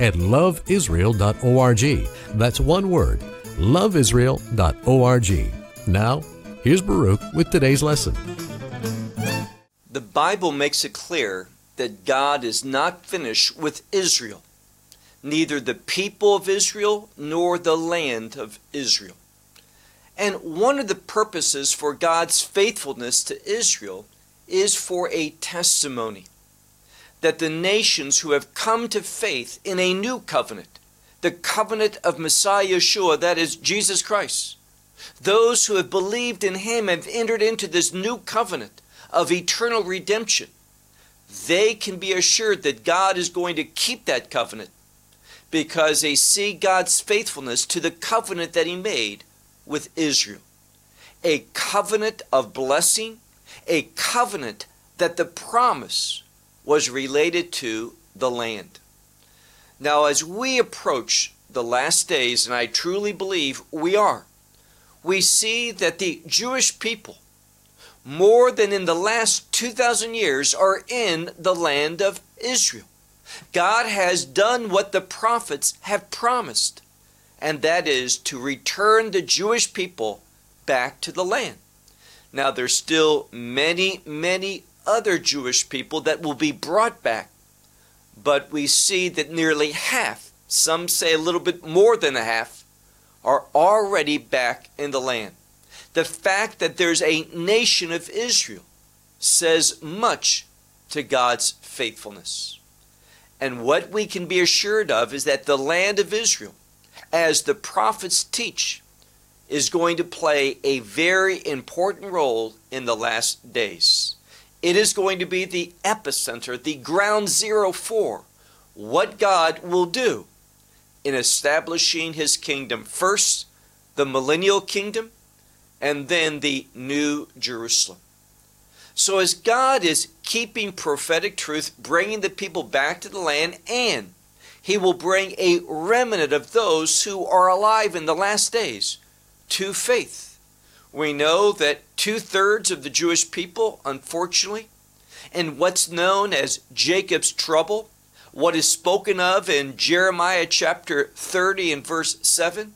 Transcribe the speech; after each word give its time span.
at 0.00 0.14
loveisrael.org. 0.14 2.08
That's 2.38 2.58
one 2.58 2.90
word, 2.90 3.20
loveisrael.org. 3.58 5.52
Now, 5.86 6.22
here's 6.64 6.82
Baruch 6.82 7.20
with 7.34 7.50
today's 7.50 7.82
lesson. 7.82 8.16
The 9.90 10.00
Bible 10.00 10.52
makes 10.52 10.84
it 10.84 10.92
clear 10.92 11.48
that 11.76 12.04
God 12.04 12.44
is 12.44 12.64
not 12.64 13.04
finished 13.06 13.56
with 13.56 13.82
Israel, 13.92 14.42
neither 15.22 15.60
the 15.60 15.74
people 15.74 16.34
of 16.34 16.48
Israel 16.48 17.08
nor 17.16 17.58
the 17.58 17.76
land 17.76 18.36
of 18.36 18.58
Israel. 18.72 19.16
And 20.16 20.36
one 20.36 20.78
of 20.78 20.88
the 20.88 20.94
purposes 20.94 21.72
for 21.72 21.94
God's 21.94 22.42
faithfulness 22.42 23.24
to 23.24 23.50
Israel 23.50 24.06
is 24.46 24.74
for 24.74 25.08
a 25.10 25.30
testimony 25.30 26.26
that 27.20 27.38
the 27.38 27.50
nations 27.50 28.20
who 28.20 28.32
have 28.32 28.54
come 28.54 28.88
to 28.88 29.02
faith 29.02 29.58
in 29.64 29.78
a 29.78 29.94
new 29.94 30.20
covenant, 30.20 30.78
the 31.20 31.30
covenant 31.30 31.98
of 32.02 32.18
Messiah 32.18 32.66
Yeshua, 32.66 33.20
that 33.20 33.38
is 33.38 33.56
Jesus 33.56 34.02
Christ, 34.02 34.56
those 35.20 35.66
who 35.66 35.76
have 35.76 35.90
believed 35.90 36.44
in 36.44 36.56
him 36.56 36.88
have 36.88 37.06
entered 37.10 37.42
into 37.42 37.66
this 37.66 37.92
new 37.92 38.18
covenant 38.18 38.80
of 39.10 39.32
eternal 39.32 39.82
redemption. 39.82 40.48
They 41.46 41.74
can 41.74 41.96
be 41.96 42.12
assured 42.12 42.62
that 42.62 42.84
God 42.84 43.16
is 43.16 43.28
going 43.28 43.56
to 43.56 43.64
keep 43.64 44.04
that 44.06 44.30
covenant 44.30 44.70
because 45.50 46.00
they 46.00 46.14
see 46.14 46.52
God's 46.52 47.00
faithfulness 47.00 47.66
to 47.66 47.80
the 47.80 47.90
covenant 47.90 48.52
that 48.52 48.66
he 48.66 48.76
made 48.76 49.24
with 49.66 49.96
Israel. 49.96 50.40
A 51.22 51.44
covenant 51.52 52.22
of 52.32 52.52
blessing, 52.52 53.18
a 53.66 53.82
covenant 53.94 54.66
that 54.98 55.16
the 55.16 55.24
promise 55.24 56.22
was 56.64 56.90
related 56.90 57.52
to 57.52 57.94
the 58.14 58.30
land. 58.30 58.78
Now, 59.78 60.04
as 60.04 60.24
we 60.24 60.58
approach 60.58 61.32
the 61.48 61.62
last 61.62 62.08
days, 62.08 62.46
and 62.46 62.54
I 62.54 62.66
truly 62.66 63.12
believe 63.12 63.62
we 63.70 63.96
are, 63.96 64.26
we 65.02 65.20
see 65.20 65.70
that 65.70 65.98
the 65.98 66.20
Jewish 66.26 66.78
people, 66.78 67.18
more 68.04 68.52
than 68.52 68.72
in 68.72 68.84
the 68.84 68.94
last 68.94 69.50
2,000 69.52 70.14
years, 70.14 70.54
are 70.54 70.82
in 70.88 71.30
the 71.38 71.54
land 71.54 72.02
of 72.02 72.20
Israel. 72.36 72.86
God 73.52 73.86
has 73.86 74.24
done 74.24 74.68
what 74.68 74.92
the 74.92 75.00
prophets 75.00 75.74
have 75.82 76.10
promised 76.10 76.82
and 77.40 77.62
that 77.62 77.88
is 77.88 78.18
to 78.18 78.38
return 78.38 79.10
the 79.10 79.22
Jewish 79.22 79.72
people 79.72 80.22
back 80.66 81.00
to 81.00 81.12
the 81.12 81.24
land. 81.24 81.56
Now, 82.32 82.50
there's 82.50 82.76
still 82.76 83.28
many, 83.32 84.02
many 84.04 84.64
other 84.86 85.18
Jewish 85.18 85.68
people 85.68 86.00
that 86.02 86.22
will 86.22 86.34
be 86.34 86.52
brought 86.52 87.02
back, 87.02 87.30
but 88.22 88.50
we 88.50 88.66
see 88.66 89.08
that 89.08 89.30
nearly 89.30 89.72
half, 89.72 90.30
some 90.48 90.88
say 90.88 91.14
a 91.14 91.18
little 91.18 91.40
bit 91.40 91.66
more 91.66 91.96
than 91.96 92.16
a 92.16 92.24
half, 92.24 92.64
are 93.24 93.44
already 93.54 94.18
back 94.18 94.70
in 94.78 94.90
the 94.90 95.00
land. 95.00 95.34
The 95.94 96.04
fact 96.04 96.58
that 96.58 96.76
there's 96.76 97.02
a 97.02 97.28
nation 97.34 97.92
of 97.92 98.08
Israel 98.10 98.64
says 99.18 99.82
much 99.82 100.46
to 100.90 101.02
God's 101.02 101.52
faithfulness. 101.60 102.58
And 103.40 103.64
what 103.64 103.90
we 103.90 104.06
can 104.06 104.26
be 104.26 104.40
assured 104.40 104.90
of 104.90 105.14
is 105.14 105.24
that 105.24 105.46
the 105.46 105.58
land 105.58 105.98
of 105.98 106.12
Israel 106.12 106.54
as 107.12 107.42
the 107.42 107.54
prophets 107.54 108.24
teach, 108.24 108.82
is 109.48 109.68
going 109.68 109.96
to 109.96 110.04
play 110.04 110.58
a 110.62 110.78
very 110.80 111.44
important 111.46 112.12
role 112.12 112.54
in 112.70 112.84
the 112.84 112.94
last 112.94 113.52
days. 113.52 114.14
It 114.62 114.76
is 114.76 114.92
going 114.92 115.18
to 115.18 115.26
be 115.26 115.44
the 115.44 115.72
epicenter, 115.84 116.62
the 116.62 116.76
ground 116.76 117.28
zero 117.28 117.72
for 117.72 118.24
what 118.74 119.18
God 119.18 119.62
will 119.62 119.86
do 119.86 120.26
in 121.02 121.14
establishing 121.14 122.12
his 122.12 122.36
kingdom. 122.36 122.84
First, 122.84 123.46
the 123.96 124.04
millennial 124.04 124.60
kingdom, 124.60 125.10
and 125.80 126.08
then 126.08 126.40
the 126.40 126.66
new 126.74 127.28
Jerusalem. 127.38 127.98
So, 128.94 129.18
as 129.18 129.32
God 129.32 129.82
is 129.82 130.08
keeping 130.22 130.72
prophetic 130.72 131.36
truth, 131.36 131.72
bringing 131.78 132.20
the 132.20 132.28
people 132.28 132.62
back 132.62 133.00
to 133.00 133.08
the 133.08 133.18
land, 133.18 133.58
and 133.66 134.12
he 134.60 134.76
will 134.76 134.92
bring 134.92 135.34
a 135.38 135.60
remnant 135.66 136.32
of 136.32 136.52
those 136.52 137.04
who 137.04 137.24
are 137.24 137.48
alive 137.48 137.96
in 137.96 138.04
the 138.04 138.14
last 138.14 138.52
days 138.52 138.98
to 139.50 139.72
faith. 139.72 140.29
We 140.92 141.12
know 141.12 141.52
that 141.52 141.82
two 141.96 142.18
thirds 142.18 142.70
of 142.70 142.82
the 142.82 142.90
Jewish 142.90 143.30
people, 143.30 143.80
unfortunately, 143.84 144.68
in 145.32 145.56
what's 145.56 145.90
known 145.90 146.32
as 146.32 146.60
Jacob's 146.72 147.30
trouble, 147.30 147.90
what 148.32 148.56
is 148.56 148.68
spoken 148.68 149.20
of 149.20 149.48
in 149.48 149.76
Jeremiah 149.76 150.46
chapter 150.46 151.10
30 151.14 151.72
and 151.72 151.86
verse 151.86 152.18
7, 152.22 152.74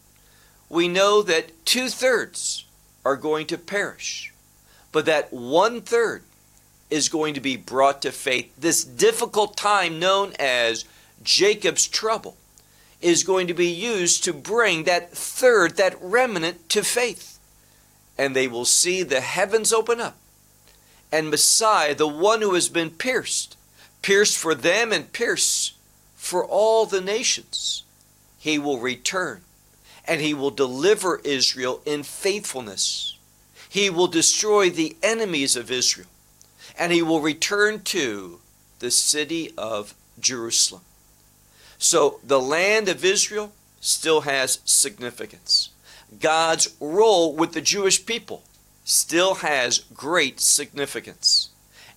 we 0.69 0.89
know 0.89 1.23
that 1.23 1.65
two 1.65 1.89
thirds 1.89 2.67
are 3.05 3.17
going 3.17 3.47
to 3.49 3.59
perish, 3.59 4.33
but 4.93 5.07
that 5.07 5.33
one 5.33 5.81
third 5.81 6.23
is 6.91 7.09
going 7.09 7.35
to 7.35 7.41
be 7.41 7.57
brought 7.57 8.03
to 8.03 8.13
faith. 8.13 8.53
This 8.57 8.85
difficult 8.85 9.57
time 9.57 9.99
known 9.99 10.33
as 10.39 10.85
Jacob's 11.23 11.89
trouble 11.89 12.37
is 13.01 13.25
going 13.25 13.49
to 13.49 13.55
be 13.55 13.69
used 13.69 14.25
to 14.25 14.33
bring 14.33 14.85
that 14.85 15.11
third, 15.11 15.77
that 15.77 15.97
remnant 16.01 16.69
to 16.71 16.83
faith. 16.83 17.34
And 18.17 18.35
they 18.35 18.49
will 18.49 18.65
see 18.65 19.03
the 19.03 19.21
heavens 19.21 19.73
open 19.73 20.01
up. 20.01 20.17
And 21.11 21.31
Messiah, 21.31 21.95
the 21.95 22.09
one 22.09 22.41
who 22.41 22.55
has 22.55 22.69
been 22.69 22.91
pierced, 22.91 23.57
pierced 24.03 24.37
for 24.37 24.55
them 24.55 24.93
and 24.93 25.13
pierced 25.13 25.75
for 26.15 26.45
all 26.45 26.87
the 26.87 27.01
nations, 27.01 27.83
he 28.39 28.59
will 28.59 28.79
return 28.79 29.43
and 30.07 30.21
he 30.21 30.35
will 30.35 30.51
deliver 30.51 31.21
Israel 31.25 31.81
in 31.87 32.03
faithfulness. 32.03 33.17
He 33.69 33.91
will 33.91 34.07
destroy 34.07 34.71
the 34.71 34.97
enemies 35.03 35.57
of 35.57 35.71
Israel 35.71 36.09
and 36.79 36.93
he 36.93 37.03
will 37.03 37.21
return 37.21 37.83
to 37.83 38.41
the 38.81 38.91
city 38.91 39.53
of 39.57 39.95
Jerusalem. 40.21 40.83
So 41.79 42.21
the 42.25 42.41
land 42.41 42.89
of 42.89 43.05
Israel 43.05 43.53
still 43.81 44.23
has 44.23 44.61
significance. 44.65 45.71
God's 46.21 46.75
role 46.81 47.35
with 47.35 47.53
the 47.53 47.61
Jewish 47.61 48.05
people 48.05 48.43
still 48.85 49.37
has 49.37 49.81
great 49.95 50.41
significance. 50.41 51.51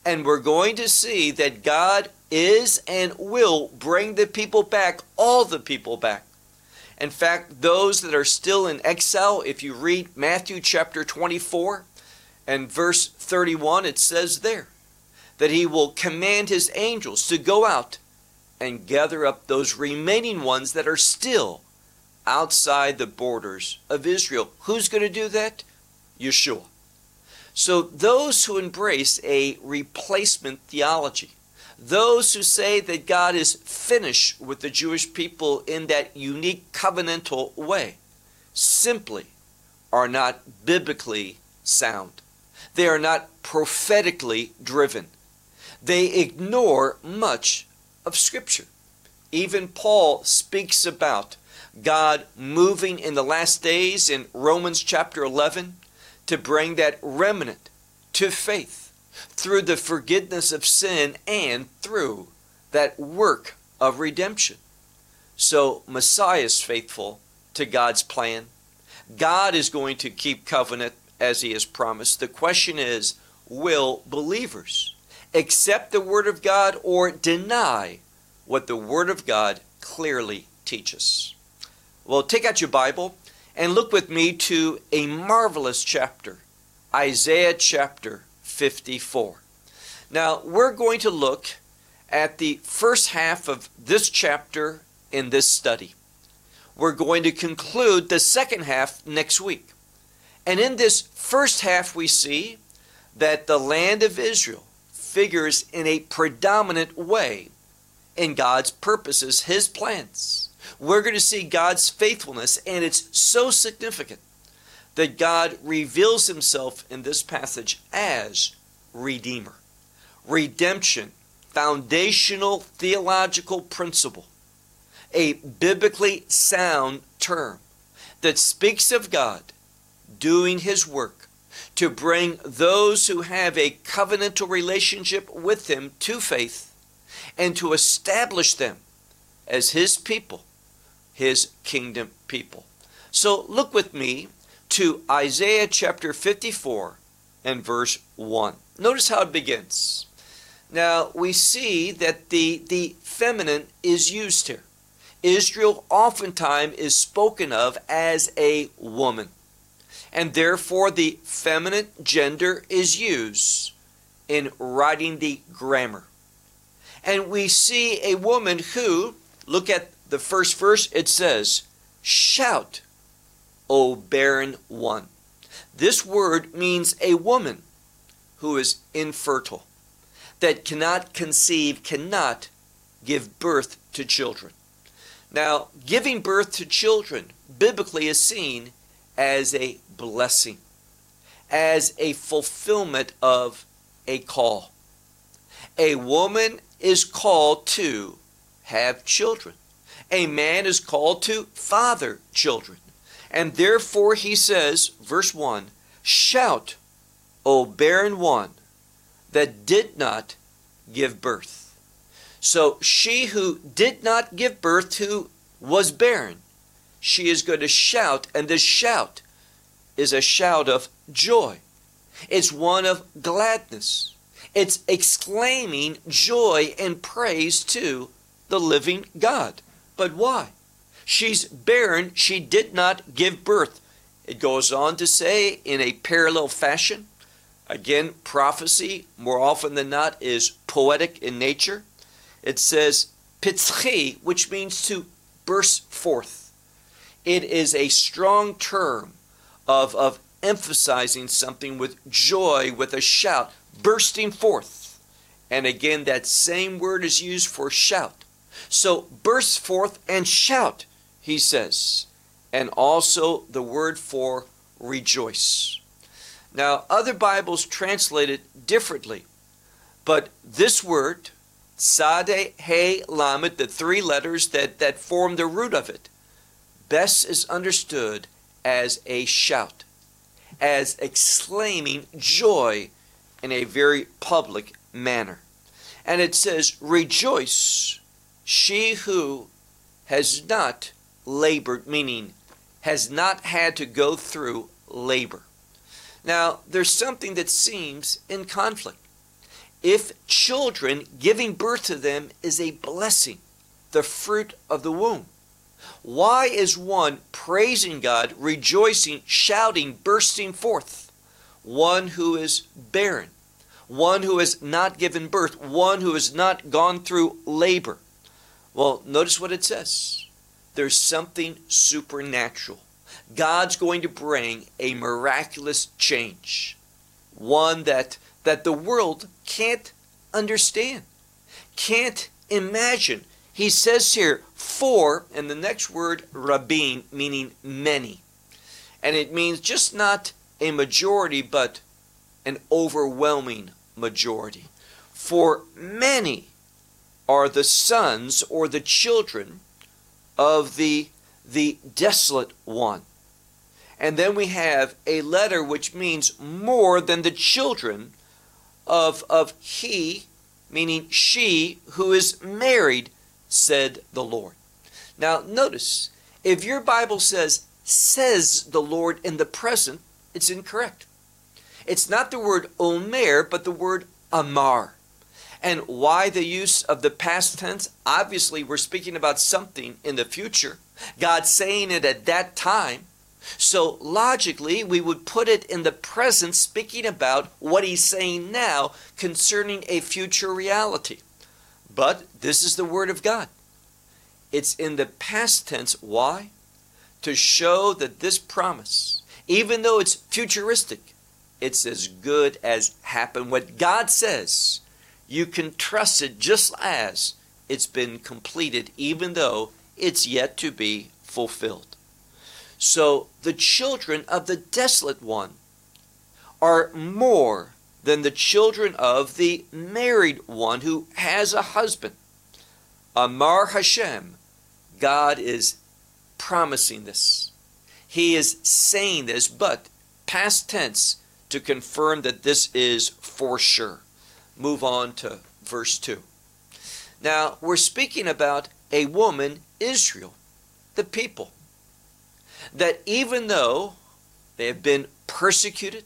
And 0.05 0.25
we're 0.25 0.39
going 0.39 0.75
to 0.77 0.87
see 0.87 1.31
that 1.31 1.63
God 1.63 2.09
is 2.31 2.81
and 2.87 3.13
will 3.17 3.67
bring 3.67 4.15
the 4.15 4.27
people 4.27 4.63
back, 4.63 5.01
all 5.17 5.43
the 5.45 5.59
people 5.59 5.97
back. 5.97 6.23
In 6.99 7.09
fact, 7.09 7.61
those 7.61 8.01
that 8.01 8.15
are 8.15 8.25
still 8.25 8.65
in 8.67 8.83
exile, 8.85 9.43
if 9.45 9.61
you 9.61 9.73
read 9.73 10.15
Matthew 10.15 10.59
chapter 10.61 11.03
24 11.03 11.83
and 12.47 12.71
verse 12.71 13.07
31, 13.07 13.85
it 13.85 13.99
says 13.99 14.39
there 14.39 14.67
that 15.37 15.51
he 15.51 15.65
will 15.65 15.89
command 15.89 16.49
his 16.49 16.71
angels 16.73 17.27
to 17.27 17.37
go 17.37 17.65
out 17.65 17.99
and 18.59 18.87
gather 18.87 19.25
up 19.25 19.45
those 19.45 19.75
remaining 19.75 20.41
ones 20.41 20.73
that 20.73 20.87
are 20.87 20.97
still 20.97 21.61
outside 22.27 22.97
the 22.97 23.07
borders 23.07 23.79
of 23.89 24.05
Israel. 24.05 24.51
Who's 24.61 24.89
going 24.89 25.01
to 25.01 25.09
do 25.09 25.27
that? 25.29 25.63
Yeshua. 26.19 26.65
So, 27.53 27.81
those 27.81 28.45
who 28.45 28.59
embrace 28.59 29.19
a 29.23 29.57
replacement 29.63 30.59
theology, 30.67 31.31
those 31.79 32.33
who 32.33 32.43
say 32.43 32.79
that 32.81 33.07
God 33.07 33.33
is 33.33 33.53
finished 33.53 34.39
with 34.39 34.59
the 34.59 34.69
Jewish 34.69 35.11
people 35.11 35.63
in 35.65 35.87
that 35.87 36.15
unique 36.15 36.71
covenantal 36.71 37.55
way, 37.55 37.95
simply 38.53 39.25
are 39.91 40.07
not 40.07 40.65
biblically 40.65 41.37
sound. 41.63 42.21
They 42.75 42.87
are 42.87 42.99
not 42.99 43.41
prophetically 43.41 44.51
driven. 44.61 45.07
They 45.81 46.13
ignore 46.13 46.97
much 47.03 47.67
of 48.05 48.15
Scripture. 48.15 48.65
Even 49.31 49.67
Paul 49.67 50.23
speaks 50.23 50.85
about 50.85 51.37
God 51.83 52.25
moving 52.35 52.99
in 52.99 53.13
the 53.13 53.23
last 53.23 53.61
days 53.61 54.09
in 54.09 54.27
Romans 54.33 54.81
chapter 54.81 55.23
11 55.23 55.75
to 56.25 56.37
bring 56.37 56.75
that 56.75 56.99
remnant 57.01 57.69
to 58.13 58.31
faith 58.31 58.91
through 59.11 59.61
the 59.63 59.77
forgiveness 59.77 60.51
of 60.51 60.65
sin 60.65 61.17
and 61.27 61.67
through 61.81 62.27
that 62.71 62.99
work 62.99 63.55
of 63.79 63.99
redemption. 63.99 64.57
So 65.35 65.83
Messiah 65.87 66.41
is 66.41 66.61
faithful 66.61 67.19
to 67.53 67.65
God's 67.65 68.03
plan. 68.03 68.47
God 69.15 69.55
is 69.55 69.69
going 69.69 69.97
to 69.97 70.09
keep 70.09 70.45
covenant 70.45 70.93
as 71.19 71.41
he 71.41 71.53
has 71.53 71.65
promised. 71.65 72.19
The 72.19 72.27
question 72.27 72.77
is, 72.77 73.15
will 73.47 74.03
believers 74.05 74.95
accept 75.33 75.91
the 75.91 76.01
word 76.01 76.27
of 76.27 76.41
God 76.41 76.77
or 76.83 77.11
deny 77.11 77.99
what 78.45 78.67
the 78.67 78.75
word 78.75 79.09
of 79.09 79.25
God 79.25 79.61
clearly 79.79 80.47
teaches? 80.65 81.35
Well, 82.07 82.23
take 82.23 82.45
out 82.45 82.61
your 82.61 82.69
Bible 82.69 83.17
and 83.53 83.73
look 83.73 83.91
with 83.91 84.09
me 84.09 84.31
to 84.31 84.79
a 84.93 85.07
marvelous 85.07 85.83
chapter, 85.83 86.37
Isaiah 86.95 87.53
chapter 87.53 88.23
54. 88.43 89.41
Now, 90.09 90.41
we're 90.45 90.71
going 90.71 91.01
to 91.01 91.09
look 91.09 91.47
at 92.07 92.37
the 92.37 92.61
first 92.63 93.09
half 93.09 93.49
of 93.49 93.67
this 93.77 94.09
chapter 94.09 94.83
in 95.11 95.31
this 95.31 95.49
study. 95.49 95.95
We're 96.77 96.93
going 96.93 97.23
to 97.23 97.31
conclude 97.33 98.07
the 98.07 98.21
second 98.21 98.63
half 98.63 99.05
next 99.05 99.41
week. 99.41 99.73
And 100.45 100.61
in 100.61 100.77
this 100.77 101.01
first 101.01 101.59
half, 101.59 101.93
we 101.93 102.07
see 102.07 102.57
that 103.17 103.47
the 103.47 103.57
land 103.57 104.01
of 104.01 104.17
Israel 104.17 104.63
figures 104.93 105.65
in 105.73 105.85
a 105.85 105.99
predominant 105.99 106.97
way 106.97 107.49
in 108.15 108.33
God's 108.33 108.71
purposes, 108.71 109.41
His 109.41 109.67
plans. 109.67 110.46
We're 110.79 111.01
going 111.01 111.15
to 111.15 111.19
see 111.19 111.43
God's 111.43 111.89
faithfulness, 111.89 112.57
and 112.67 112.83
it's 112.83 113.17
so 113.17 113.51
significant 113.51 114.19
that 114.95 115.17
God 115.17 115.57
reveals 115.63 116.27
Himself 116.27 116.85
in 116.89 117.03
this 117.03 117.23
passage 117.23 117.79
as 117.91 118.55
Redeemer. 118.93 119.55
Redemption, 120.27 121.11
foundational 121.49 122.59
theological 122.59 123.61
principle 123.61 124.25
a 125.13 125.33
biblically 125.33 126.23
sound 126.27 127.01
term 127.19 127.59
that 128.21 128.37
speaks 128.37 128.91
of 128.91 129.09
God 129.09 129.43
doing 130.19 130.59
his 130.59 130.87
work 130.87 131.27
to 131.75 131.89
bring 131.89 132.39
those 132.43 133.07
who 133.07 133.21
have 133.21 133.57
a 133.57 133.77
covenantal 133.83 134.49
relationship 134.49 135.33
with 135.33 135.69
him 135.69 135.91
to 135.99 136.19
faith 136.19 136.73
and 137.37 137.55
to 137.55 137.73
establish 137.73 138.53
them 138.53 138.77
as 139.47 139.71
his 139.71 139.97
people, 139.97 140.43
his 141.17 141.49
kingdom 141.63 142.11
people. 142.27 142.63
So 143.09 143.43
look 143.49 143.73
with 143.73 143.91
me 143.91 144.27
to 144.69 145.01
Isaiah 145.09 145.65
chapter 145.65 146.13
54 146.13 146.99
and 147.43 147.63
verse 147.63 147.97
1. 148.17 148.53
Notice 148.77 149.09
how 149.09 149.23
it 149.23 149.31
begins. 149.31 150.05
Now 150.71 151.09
we 151.15 151.33
see 151.33 151.91
that 151.93 152.29
the, 152.29 152.61
the 152.69 152.95
feminine 153.01 153.65
is 153.81 154.11
used 154.11 154.45
here. 154.45 154.61
Israel 155.23 155.85
oftentimes 155.89 156.75
is 156.75 156.95
spoken 156.95 157.51
of 157.51 157.79
as 157.89 158.31
a 158.37 158.69
woman. 158.77 159.29
And 160.13 160.35
therefore, 160.35 160.91
the 160.91 161.17
feminine 161.23 161.87
gender 162.03 162.63
is 162.69 163.01
used 163.01 163.71
in 164.27 164.51
writing 164.59 165.17
the 165.17 165.41
grammar. 165.51 166.03
And 167.03 167.27
we 167.27 167.47
see 167.47 167.99
a 168.03 168.15
woman 168.15 168.59
who, 168.75 169.15
look 169.47 169.67
at 169.67 169.89
the 170.09 170.19
first 170.19 170.57
verse, 170.57 170.89
it 170.91 171.07
says, 171.07 171.63
Shout, 172.01 172.81
O 173.69 173.95
barren 173.95 174.55
one. 174.67 175.07
This 175.75 176.05
word 176.05 176.53
means 176.53 176.95
a 177.01 177.15
woman 177.15 177.63
who 178.37 178.57
is 178.57 178.77
infertile, 178.93 179.65
that 180.39 180.63
cannot 180.63 181.13
conceive, 181.13 181.83
cannot 181.83 182.49
give 183.03 183.39
birth 183.39 183.77
to 183.93 184.05
children. 184.05 184.53
Now, 185.31 185.69
giving 185.85 186.21
birth 186.21 186.51
to 186.53 186.65
children 186.65 187.31
biblically 187.59 188.07
is 188.07 188.19
seen 188.19 188.71
as 189.17 189.53
a 189.55 189.77
blessing, 189.97 190.59
as 191.49 191.93
a 191.97 192.13
fulfillment 192.13 193.13
of 193.21 193.65
a 194.07 194.19
call. 194.19 194.71
A 195.77 195.95
woman 195.95 196.59
is 196.79 197.03
called 197.03 197.65
to 197.67 198.19
have 198.63 199.03
children. 199.03 199.55
A 200.11 200.27
man 200.27 200.65
is 200.65 200.79
called 200.79 201.21
to 201.23 201.43
father 201.53 202.19
children. 202.33 202.77
And 203.29 203.55
therefore 203.55 204.15
he 204.15 204.35
says, 204.35 204.91
verse 205.01 205.33
1 205.33 205.67
Shout, 206.01 206.75
O 207.45 207.65
barren 207.65 208.17
one 208.19 208.51
that 209.31 209.65
did 209.65 209.97
not 209.97 210.35
give 210.91 211.21
birth. 211.21 211.77
So 212.39 212.77
she 212.81 213.27
who 213.27 213.59
did 213.59 214.03
not 214.03 214.35
give 214.35 214.61
birth, 214.61 214.97
who 214.97 215.29
was 215.59 215.91
barren, 215.91 216.37
she 216.99 217.29
is 217.29 217.41
going 217.41 217.59
to 217.59 217.67
shout, 217.67 218.27
and 218.33 218.47
this 218.47 218.61
shout 218.61 219.21
is 219.95 220.13
a 220.13 220.21
shout 220.21 220.69
of 220.69 220.87
joy. 221.11 221.59
It's 222.29 222.51
one 222.51 222.85
of 222.85 223.05
gladness. 223.21 224.15
It's 224.55 224.79
exclaiming 224.87 225.97
joy 226.07 226.73
and 226.79 227.01
praise 227.01 227.63
to 227.65 228.09
the 228.49 228.59
living 228.59 229.05
God. 229.17 229.61
But 229.97 230.13
why? 230.13 230.49
She's 231.03 231.45
barren. 231.45 232.11
She 232.13 232.39
did 232.39 232.73
not 232.73 233.15
give 233.15 233.43
birth. 233.43 233.81
It 234.25 234.39
goes 234.39 234.71
on 234.71 234.95
to 234.97 235.07
say 235.07 235.59
in 235.65 235.81
a 235.81 235.93
parallel 235.93 236.47
fashion. 236.47 237.07
Again, 237.67 238.13
prophecy, 238.23 239.07
more 239.17 239.39
often 239.39 239.75
than 239.75 239.89
not, 239.89 240.21
is 240.21 240.51
poetic 240.67 241.19
in 241.19 241.37
nature 241.37 241.83
it 242.47 242.59
says 242.59 243.07
pitzchi, 243.41 244.19
which 244.23 244.49
means 244.49 244.81
to 244.83 245.05
burst 245.45 245.91
forth. 245.91 246.53
It 247.25 247.43
is 247.43 247.75
a 247.75 247.89
strong 247.89 248.55
term 248.55 249.11
of, 249.67 249.93
of 249.95 250.19
emphasizing 250.41 251.27
something 251.27 251.77
with 251.77 251.97
joy, 252.09 252.71
with 252.71 252.93
a 252.93 253.01
shout, 253.01 253.51
bursting 253.83 254.31
forth. 254.31 254.97
And 255.51 255.65
again, 255.65 256.05
that 256.05 256.25
same 256.25 256.79
word 256.79 257.03
is 257.03 257.21
used 257.21 257.47
for 257.47 257.69
shout. 257.69 258.16
So 258.69 259.07
burst 259.23 259.59
forth 259.59 259.99
and 260.07 260.27
shout, 260.27 260.85
he 261.21 261.37
says. 261.37 262.07
And 262.51 262.69
also 262.69 263.43
the 263.49 263.61
word 263.61 263.99
for 263.99 264.45
rejoice. 264.79 265.79
Now, 266.53 266.85
other 266.89 267.13
Bibles 267.13 267.65
translate 267.65 268.29
it 268.29 268.65
differently, 268.65 269.25
but 270.05 270.29
this 270.43 270.83
word, 270.83 271.29
Sade, 271.75 272.53
He, 272.59 273.03
Lamed, 273.07 273.57
the 273.57 273.67
three 273.67 274.01
letters 274.01 274.47
that, 274.49 274.79
that 274.79 274.97
form 274.97 275.35
the 275.35 275.45
root 275.45 275.73
of 275.73 275.89
it, 275.89 276.09
best 276.89 277.25
is 277.25 277.45
understood 277.49 278.27
as 278.65 279.01
a 279.05 279.25
shout, 279.25 279.83
as 280.59 280.97
exclaiming 280.99 282.07
joy 282.17 282.89
in 283.43 283.51
a 283.51 283.63
very 283.65 284.07
public 284.19 284.73
manner. 284.91 285.39
And 286.05 286.21
it 286.21 286.33
says, 286.33 286.77
Rejoice, 286.81 287.99
she 288.49 288.93
who 288.93 289.45
has 290.05 290.47
not 290.47 290.93
labored, 291.25 291.85
meaning 291.85 292.33
has 292.79 293.11
not 293.11 293.41
had 293.41 293.75
to 293.75 293.85
go 293.85 294.15
through 294.15 294.69
labor. 294.87 295.41
Now, 296.23 296.59
there's 296.65 296.89
something 296.89 297.33
that 297.33 297.49
seems 297.49 298.19
in 298.29 298.45
conflict 298.45 298.99
if 299.83 300.13
children, 300.27 301.03
giving 301.19 301.55
birth 301.55 301.83
to 301.83 301.95
them 301.95 302.29
is 302.41 302.61
a 302.61 302.71
blessing, 302.71 303.39
the 303.91 304.01
fruit 304.01 304.53
of 304.69 304.81
the 304.81 304.93
womb. 304.93 305.25
Why 306.01 306.45
is 306.45 306.77
one 306.77 307.19
praising 307.33 307.99
God, 307.99 308.33
rejoicing, 308.37 309.23
shouting, 309.25 309.99
bursting 310.05 310.53
forth? 310.53 311.11
One 311.63 312.07
who 312.09 312.37
is 312.37 312.61
barren, 312.77 313.31
one 313.89 314.23
who 314.23 314.39
has 314.39 314.61
not 314.61 314.97
given 314.97 315.27
birth, 315.27 315.59
one 315.59 315.99
who 315.99 316.13
has 316.13 316.33
not 316.33 316.69
gone 316.69 317.01
through 317.01 317.39
labor. 317.45 317.97
Well, 318.77 319.01
notice 319.07 319.41
what 319.41 319.51
it 319.51 319.63
says. 319.63 320.23
There's 320.75 320.95
something 320.95 321.57
supernatural. 321.67 322.77
God's 323.35 323.75
going 323.75 324.03
to 324.03 324.07
bring 324.07 324.67
a 324.79 324.93
miraculous 324.93 325.87
change, 325.97 326.77
one 327.33 327.85
that 327.85 328.19
that 328.43 328.63
the 328.63 328.71
world 328.71 329.29
can't 329.47 329.91
understand, 330.31 331.01
can't 331.75 332.29
imagine. 332.51 333.25
He 333.51 333.71
says 333.71 334.13
here, 334.13 334.43
for, 334.53 335.25
and 335.33 335.49
the 335.49 335.55
next 335.55 335.89
word, 335.89 336.25
rabin, 336.31 337.03
meaning 337.11 337.53
many. 337.63 338.21
And 339.01 339.15
it 339.15 339.33
means 339.33 339.59
just 339.59 339.95
not 339.95 340.33
a 340.61 340.69
majority, 340.69 341.41
but 341.41 341.81
an 342.45 342.59
overwhelming 342.71 343.71
majority. 343.95 344.65
For 345.11 345.63
many 345.75 346.49
are 347.27 347.49
the 347.49 347.63
sons 347.63 348.43
or 348.43 348.67
the 348.67 348.79
children 348.79 349.59
of 350.37 350.75
the, 350.75 351.09
the 351.45 351.77
desolate 351.95 352.51
one. 352.65 353.01
And 353.99 354.17
then 354.17 354.35
we 354.35 354.47
have 354.47 354.95
a 355.05 355.21
letter 355.21 355.63
which 355.63 355.95
means 355.95 356.39
more 356.39 357.01
than 357.01 357.23
the 357.23 357.31
children 357.31 358.13
of, 358.85 359.23
of 359.29 359.53
he, 359.59 360.25
meaning 360.69 361.09
she 361.09 361.79
who 361.91 362.11
is 362.11 362.41
married, 362.43 363.09
said 363.49 363.99
the 364.13 364.23
Lord. 364.23 364.53
Now, 365.17 365.43
notice, 365.45 366.11
if 366.43 366.63
your 366.63 366.79
Bible 366.79 367.19
says, 367.19 367.65
says 367.83 368.65
the 368.65 368.81
Lord 368.81 369.19
in 369.23 369.37
the 369.37 369.45
present, 369.45 370.01
it's 370.33 370.49
incorrect. 370.49 371.05
It's 371.87 372.09
not 372.09 372.29
the 372.29 372.39
word 372.39 372.69
Omer, 372.79 373.43
but 373.43 373.63
the 373.63 373.71
word 373.71 374.05
Amar. 374.31 374.96
And 375.61 375.81
why 375.87 376.29
the 376.29 376.45
use 376.45 376.83
of 376.83 377.01
the 377.01 377.09
past 377.09 377.59
tense? 377.59 377.89
Obviously, 378.05 378.63
we're 378.63 378.77
speaking 378.77 379.15
about 379.15 379.39
something 379.39 379.97
in 380.03 380.15
the 380.15 380.25
future. 380.25 380.77
God 381.19 381.45
saying 381.45 381.91
it 381.91 382.05
at 382.05 382.25
that 382.25 382.55
time. 382.55 383.05
So 383.57 383.97
logically, 384.01 384.83
we 384.83 384.99
would 384.99 385.25
put 385.25 385.47
it 385.47 385.63
in 385.65 385.83
the 385.83 385.91
present, 385.91 386.55
speaking 386.55 387.05
about 387.05 387.47
what 387.59 387.83
he's 387.83 388.03
saying 388.03 388.51
now 388.51 388.91
concerning 389.15 389.83
a 389.87 390.01
future 390.01 390.53
reality. 390.53 391.19
But 391.93 392.25
this 392.41 392.61
is 392.61 392.75
the 392.75 392.85
Word 392.85 393.09
of 393.09 393.23
God. 393.23 393.47
It's 394.51 394.75
in 394.75 394.95
the 394.95 395.05
past 395.05 395.67
tense. 395.67 396.01
Why? 396.01 396.49
To 397.21 397.35
show 397.35 397.93
that 397.93 398.19
this 398.19 398.37
promise, 398.37 399.21
even 399.47 399.81
though 399.81 399.99
it's 399.99 400.15
futuristic, 400.15 401.13
it's 401.59 401.85
as 401.85 402.07
good 402.07 402.57
as 402.61 402.95
happened. 403.01 403.49
What 403.49 403.77
God 403.77 404.09
says, 404.09 404.81
you 405.27 405.45
can 405.45 405.75
trust 405.75 406.21
it 406.21 406.39
just 406.39 406.73
as 406.81 407.33
it's 407.67 407.87
been 407.87 408.19
completed, 408.19 408.91
even 408.97 409.33
though 409.33 409.71
it's 409.97 410.27
yet 410.27 410.57
to 410.57 410.71
be 410.71 411.09
fulfilled. 411.23 411.97
So 412.77 413.27
the 413.41 413.53
children 413.53 414.23
of 414.27 414.47
the 414.47 414.55
desolate 414.55 415.21
one 415.21 415.51
are 416.61 416.91
more 416.93 417.73
than 418.03 418.21
the 418.21 418.31
children 418.31 418.95
of 418.95 419.35
the 419.37 419.65
married 419.71 420.39
one 420.47 420.81
who 420.81 421.07
has 421.15 421.53
a 421.53 421.61
husband. 421.61 422.15
Amar 423.15 423.67
Hashem, 423.67 424.35
God 424.99 425.39
is 425.39 425.77
promising 426.37 427.03
this. 427.03 427.51
He 428.07 428.35
is 428.35 428.57
saying 428.63 429.25
this, 429.25 429.47
but 429.47 429.89
past 430.25 430.69
tense 430.69 431.17
to 431.49 431.59
confirm 431.59 432.21
that 432.21 432.43
this 432.43 432.73
is 432.73 433.09
for 433.09 433.59
sure. 433.59 434.01
Move 434.57 434.83
on 434.83 435.13
to 435.13 435.39
verse 435.63 435.97
2. 435.99 436.21
Now, 437.21 437.57
we're 437.61 437.77
speaking 437.77 438.27
about 438.27 438.69
a 438.91 439.05
woman, 439.05 439.61
Israel, 439.79 440.33
the 440.95 441.03
people, 441.03 441.51
that 442.73 443.01
even 443.05 443.47
though 443.47 443.93
they 444.57 444.67
have 444.67 444.81
been 444.81 445.07
persecuted, 445.27 446.03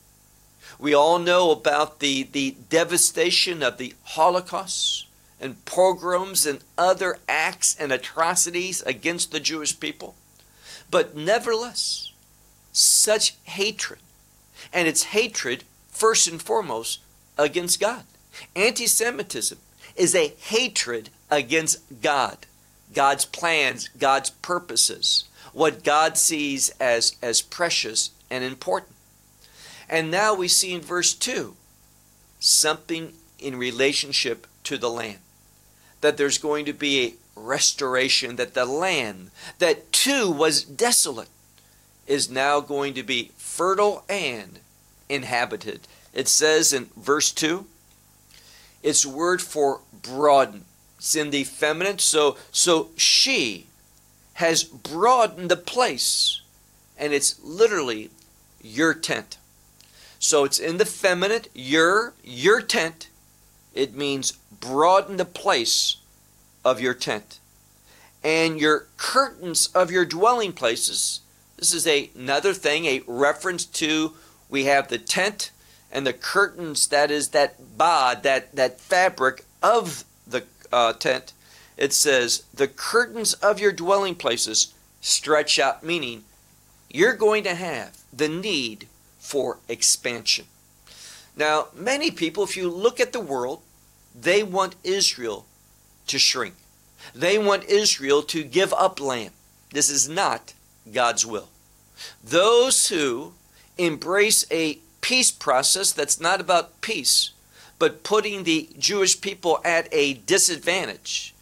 we 0.79 0.93
all 0.93 1.19
know 1.19 1.51
about 1.51 1.99
the, 1.99 2.23
the 2.23 2.55
devastation 2.69 3.61
of 3.61 3.77
the 3.77 3.93
Holocaust 4.03 5.05
and 5.39 5.63
pogroms 5.65 6.45
and 6.45 6.59
other 6.77 7.19
acts 7.27 7.75
and 7.79 7.91
atrocities 7.91 8.81
against 8.83 9.31
the 9.31 9.39
Jewish 9.39 9.79
people. 9.79 10.15
But 10.89 11.15
nevertheless, 11.15 12.11
such 12.73 13.35
hatred 13.43 13.99
and 14.73 14.87
it's 14.87 15.03
hatred, 15.03 15.63
first 15.89 16.27
and 16.27 16.41
foremost, 16.41 16.99
against 17.37 17.79
God. 17.79 18.03
Anti 18.55 18.87
Semitism 18.87 19.57
is 19.95 20.15
a 20.15 20.33
hatred 20.39 21.09
against 21.29 22.01
God, 22.01 22.37
God's 22.93 23.25
plans, 23.25 23.89
God's 23.89 24.29
purposes, 24.29 25.25
what 25.53 25.83
God 25.83 26.17
sees 26.17 26.69
as, 26.79 27.15
as 27.21 27.41
precious 27.41 28.11
and 28.29 28.43
important. 28.43 28.95
And 29.89 30.09
now 30.09 30.33
we 30.33 30.47
see 30.47 30.73
in 30.73 30.81
verse 30.81 31.13
2 31.13 31.55
something 32.39 33.13
in 33.39 33.57
relationship 33.57 34.47
to 34.63 34.77
the 34.77 34.89
land. 34.89 35.19
That 35.99 36.17
there's 36.17 36.37
going 36.37 36.65
to 36.65 36.73
be 36.73 37.05
a 37.05 37.39
restoration, 37.39 38.37
that 38.37 38.53
the 38.53 38.65
land 38.65 39.31
that 39.59 39.91
too 39.91 40.31
was 40.31 40.63
desolate 40.63 41.29
is 42.07 42.29
now 42.29 42.59
going 42.59 42.93
to 42.93 43.03
be 43.03 43.31
fertile 43.37 44.03
and 44.09 44.59
inhabited. 45.09 45.87
It 46.13 46.27
says 46.27 46.73
in 46.73 46.89
verse 46.97 47.31
2, 47.31 47.65
it's 48.83 49.05
word 49.05 49.41
for 49.41 49.81
broaden. 50.01 50.65
It's 50.97 51.15
in 51.15 51.31
the 51.31 51.43
feminine. 51.43 51.99
So, 51.99 52.37
so 52.51 52.89
she 52.95 53.67
has 54.33 54.63
broadened 54.63 55.49
the 55.49 55.57
place. 55.57 56.41
And 56.97 57.13
it's 57.13 57.39
literally 57.43 58.11
your 58.61 58.93
tent. 58.93 59.37
So 60.19 60.43
it's 60.43 60.59
in 60.59 60.77
the 60.77 60.85
feminine, 60.85 61.43
your, 61.53 62.13
your 62.23 62.61
tent. 62.61 63.09
It 63.73 63.95
means 63.95 64.33
broaden 64.59 65.17
the 65.17 65.25
place 65.25 65.97
of 66.63 66.79
your 66.79 66.93
tent. 66.93 67.39
And 68.23 68.59
your 68.59 68.87
curtains 68.97 69.67
of 69.73 69.89
your 69.89 70.05
dwelling 70.05 70.53
places 70.53 71.21
this 71.61 71.75
is 71.75 71.85
a, 71.85 72.09
another 72.15 72.55
thing, 72.55 72.85
a 72.85 73.03
reference 73.05 73.65
to 73.65 74.13
we 74.49 74.65
have 74.65 74.87
the 74.87 74.97
tent 74.97 75.51
and 75.91 76.07
the 76.07 76.13
curtains, 76.13 76.87
that 76.87 77.11
is 77.11 77.29
that 77.29 77.77
bod, 77.77 78.23
that, 78.23 78.55
that 78.55 78.79
fabric 78.79 79.45
of 79.61 80.05
the 80.25 80.43
uh, 80.71 80.93
tent. 80.93 81.33
It 81.77 81.93
says, 81.93 82.43
the 82.53 82.67
curtains 82.67 83.33
of 83.35 83.59
your 83.59 83.71
dwelling 83.71 84.15
places 84.15 84.73
stretch 85.01 85.59
out, 85.59 85.83
meaning 85.83 86.23
you're 86.89 87.15
going 87.15 87.43
to 87.43 87.55
have 87.55 87.97
the 88.13 88.29
need 88.29 88.87
for 89.19 89.59
expansion. 89.67 90.45
Now, 91.35 91.67
many 91.73 92.11
people, 92.11 92.43
if 92.43 92.55
you 92.57 92.69
look 92.69 92.99
at 92.99 93.13
the 93.13 93.19
world, 93.19 93.61
they 94.19 94.43
want 94.43 94.75
Israel 94.83 95.45
to 96.07 96.19
shrink. 96.19 96.55
They 97.15 97.37
want 97.37 97.63
Israel 97.65 98.21
to 98.23 98.43
give 98.43 98.73
up 98.73 98.99
land. 98.99 99.31
This 99.71 99.89
is 99.89 100.07
not 100.09 100.53
God's 100.91 101.25
will. 101.25 101.49
Those 102.23 102.89
who 102.89 103.33
embrace 103.77 104.45
a 104.51 104.79
peace 105.01 105.31
process 105.31 105.91
that's 105.91 106.19
not 106.19 106.39
about 106.39 106.81
peace, 106.81 107.31
but 107.79 108.03
putting 108.03 108.43
the 108.43 108.69
Jewish 108.77 109.19
people 109.19 109.59
at 109.65 109.87
a 109.91 110.13
disadvantage, 110.13 111.33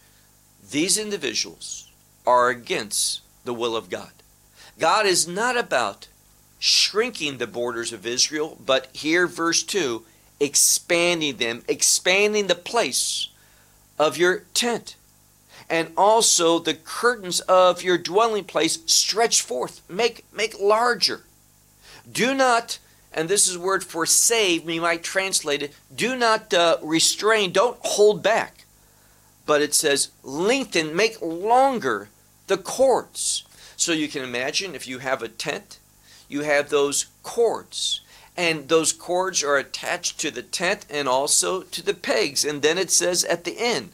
these 0.70 0.98
individuals 0.98 1.88
are 2.26 2.48
against 2.48 3.20
the 3.44 3.54
will 3.54 3.76
of 3.76 3.90
God. 3.90 4.12
God 4.78 5.06
is 5.06 5.28
not 5.28 5.56
about 5.56 6.08
shrinking 6.58 7.38
the 7.38 7.46
borders 7.46 7.92
of 7.92 8.06
Israel, 8.06 8.58
but 8.64 8.88
here, 8.92 9.26
verse 9.26 9.62
2, 9.62 10.04
expanding 10.38 11.36
them, 11.36 11.62
expanding 11.68 12.46
the 12.46 12.54
place 12.54 13.28
of 13.98 14.16
your 14.16 14.44
tent 14.54 14.96
and 15.70 15.92
also 15.96 16.58
the 16.58 16.74
curtains 16.74 17.40
of 17.40 17.82
your 17.82 17.96
dwelling 17.96 18.44
place 18.44 18.80
stretch 18.86 19.40
forth, 19.40 19.80
make 19.88 20.24
make 20.34 20.58
larger. 20.60 21.22
Do 22.10 22.34
not, 22.34 22.78
and 23.12 23.28
this 23.28 23.48
is 23.48 23.58
word 23.58 23.82
for 23.82 24.06
save, 24.06 24.64
we 24.64 24.78
might 24.78 25.02
translate 25.02 25.62
it, 25.62 25.74
do 25.94 26.16
not 26.16 26.54
uh, 26.54 26.78
restrain, 26.82 27.52
don't 27.52 27.78
hold 27.80 28.22
back. 28.22 28.64
But 29.46 29.62
it 29.62 29.74
says 29.74 30.10
lengthen, 30.22 30.94
make 30.94 31.20
longer 31.20 32.08
the 32.46 32.58
cords. 32.58 33.44
So 33.76 33.92
you 33.92 34.08
can 34.08 34.22
imagine 34.22 34.74
if 34.74 34.86
you 34.86 34.98
have 34.98 35.22
a 35.22 35.28
tent, 35.28 35.78
you 36.28 36.42
have 36.42 36.68
those 36.68 37.06
cords. 37.22 38.02
And 38.36 38.68
those 38.68 38.92
cords 38.92 39.42
are 39.42 39.56
attached 39.56 40.20
to 40.20 40.30
the 40.30 40.42
tent 40.42 40.86
and 40.88 41.08
also 41.08 41.62
to 41.62 41.82
the 41.82 41.94
pegs. 41.94 42.44
And 42.44 42.62
then 42.62 42.78
it 42.78 42.90
says 42.90 43.24
at 43.24 43.44
the 43.44 43.58
end, 43.58 43.90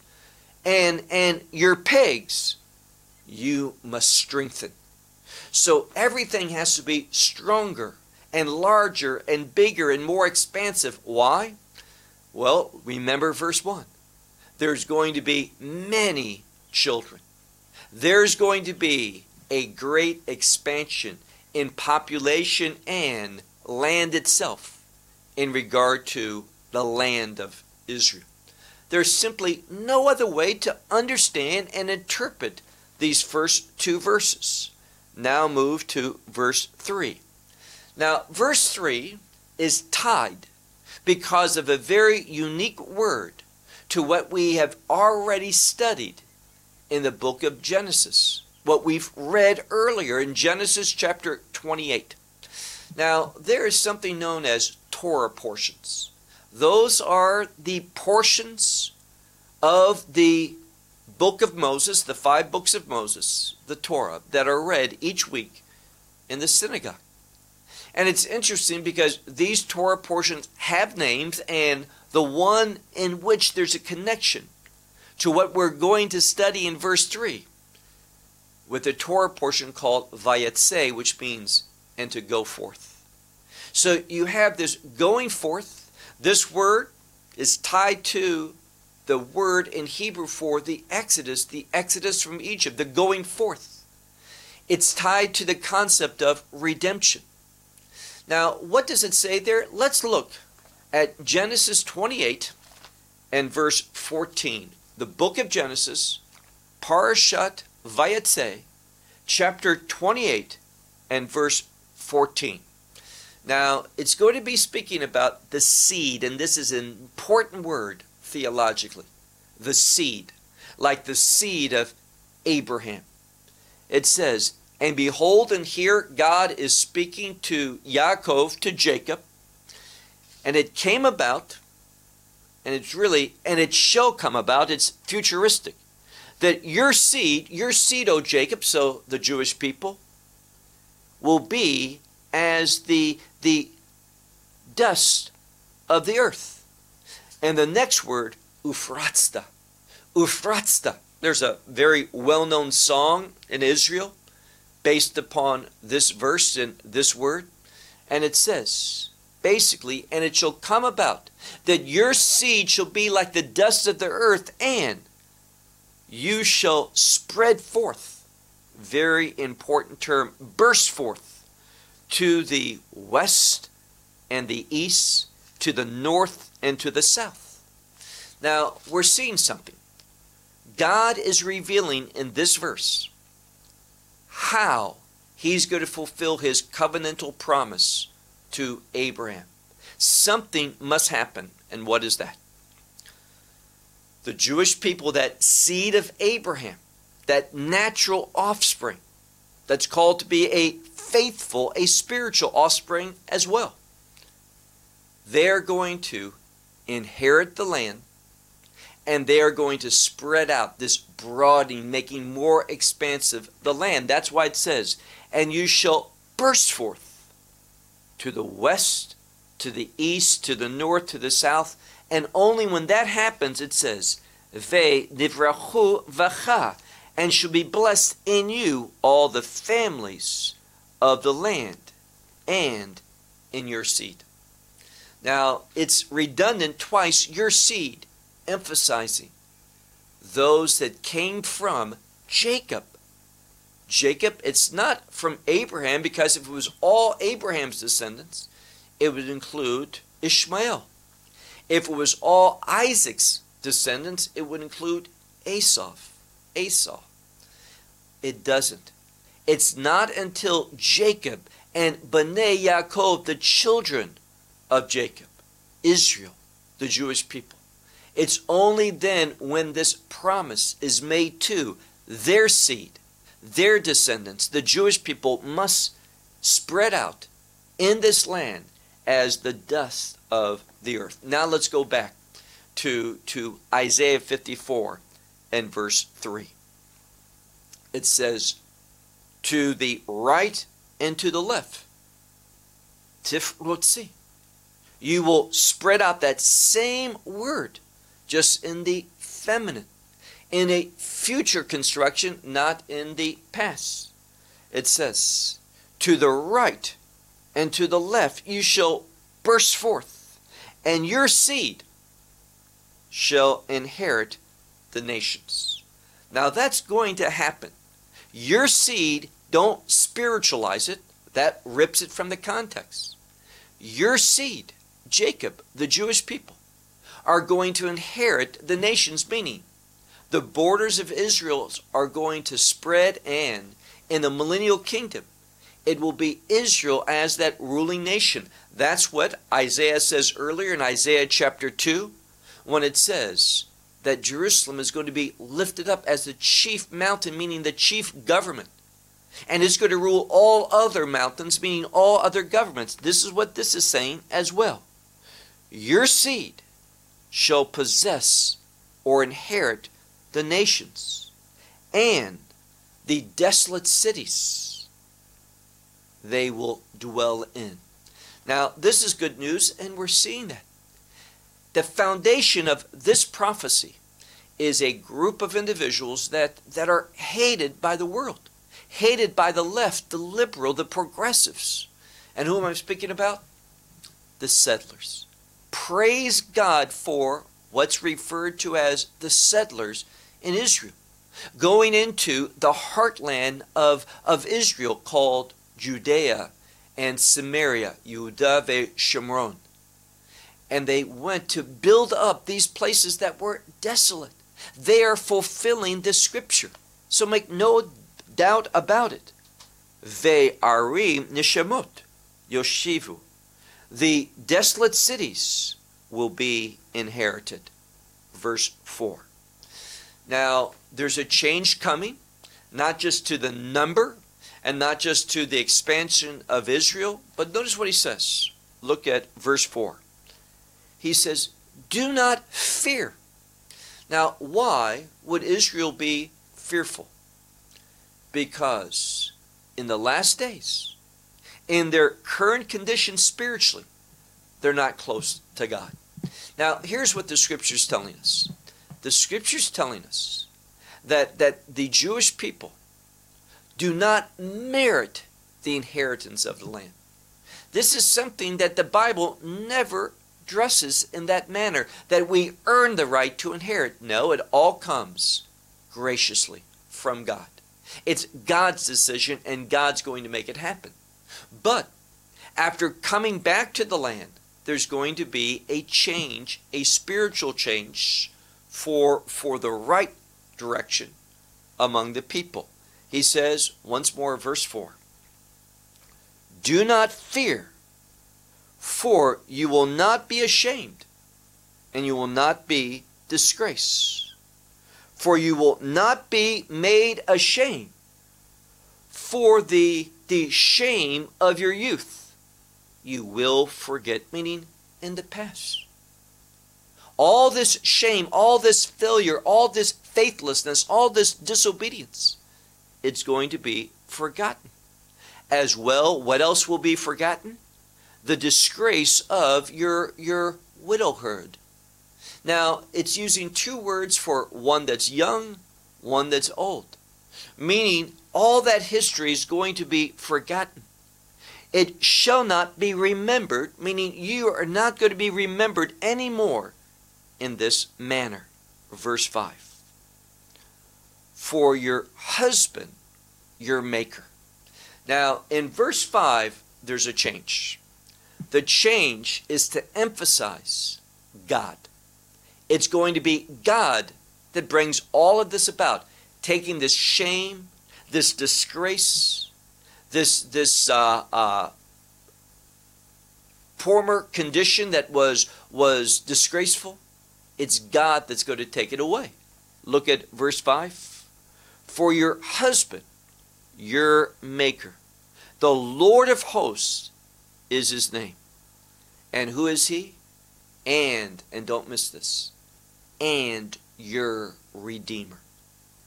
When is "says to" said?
288.06-289.74, 304.86-306.16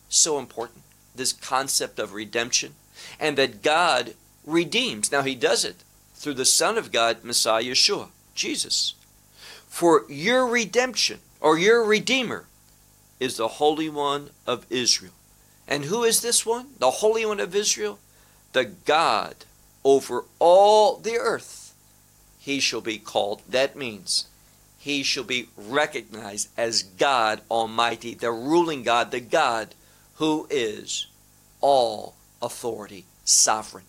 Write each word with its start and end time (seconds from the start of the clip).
So 0.07 0.39
important, 0.39 0.83
this 1.15 1.34
concept 1.34 2.00
of 2.00 2.13
redemption, 2.13 2.76
and 3.19 3.38
that 3.38 3.62
God 3.62 4.13
redeems. 4.45 5.12
Now, 5.12 5.22
he 5.22 5.36
does 5.36 5.63
it 5.65 5.84
through 6.15 6.36
the 6.36 6.45
Son 6.45 6.78
of 6.78 6.91
God, 6.91 7.24
Messiah 7.24 7.63
Yeshua, 7.63 8.10
Jesus. 8.36 8.93
For 9.67 10.04
your 10.10 10.48
redemption, 10.48 11.19
or 11.39 11.58
your 11.58 11.84
Redeemer, 11.84 12.45
is 13.19 13.38
the 13.38 13.48
Holy 13.48 13.89
One 13.89 14.32
of 14.45 14.65
Israel. 14.69 15.13
And 15.67 15.86
who 15.86 16.04
is 16.04 16.22
this 16.22 16.45
one? 16.45 16.69
The 16.80 16.91
Holy 16.91 17.26
One 17.26 17.39
of 17.39 17.56
Israel? 17.56 18.00
The 18.54 18.65
God 18.65 19.36
over 19.84 20.26
all 20.39 20.98
the 20.98 21.15
earth. 21.15 21.74
He 22.39 22.60
shall 22.60 22.82
be 22.82 22.98
called. 22.98 23.41
That 23.48 23.76
means 23.76 24.28
he 24.80 25.04
shall 25.04 25.24
be 25.24 25.50
recognized 25.56 26.50
as 26.58 26.84
God 26.84 27.41
Almighty, 27.52 28.15
the 28.15 28.32
ruling 28.32 28.84
God, 28.84 29.12
the 29.12 29.19
God 29.19 29.76
who 30.19 30.47
is 30.49 31.08
all 31.60 32.15
authority, 32.41 33.05
sovereign. 33.25 33.86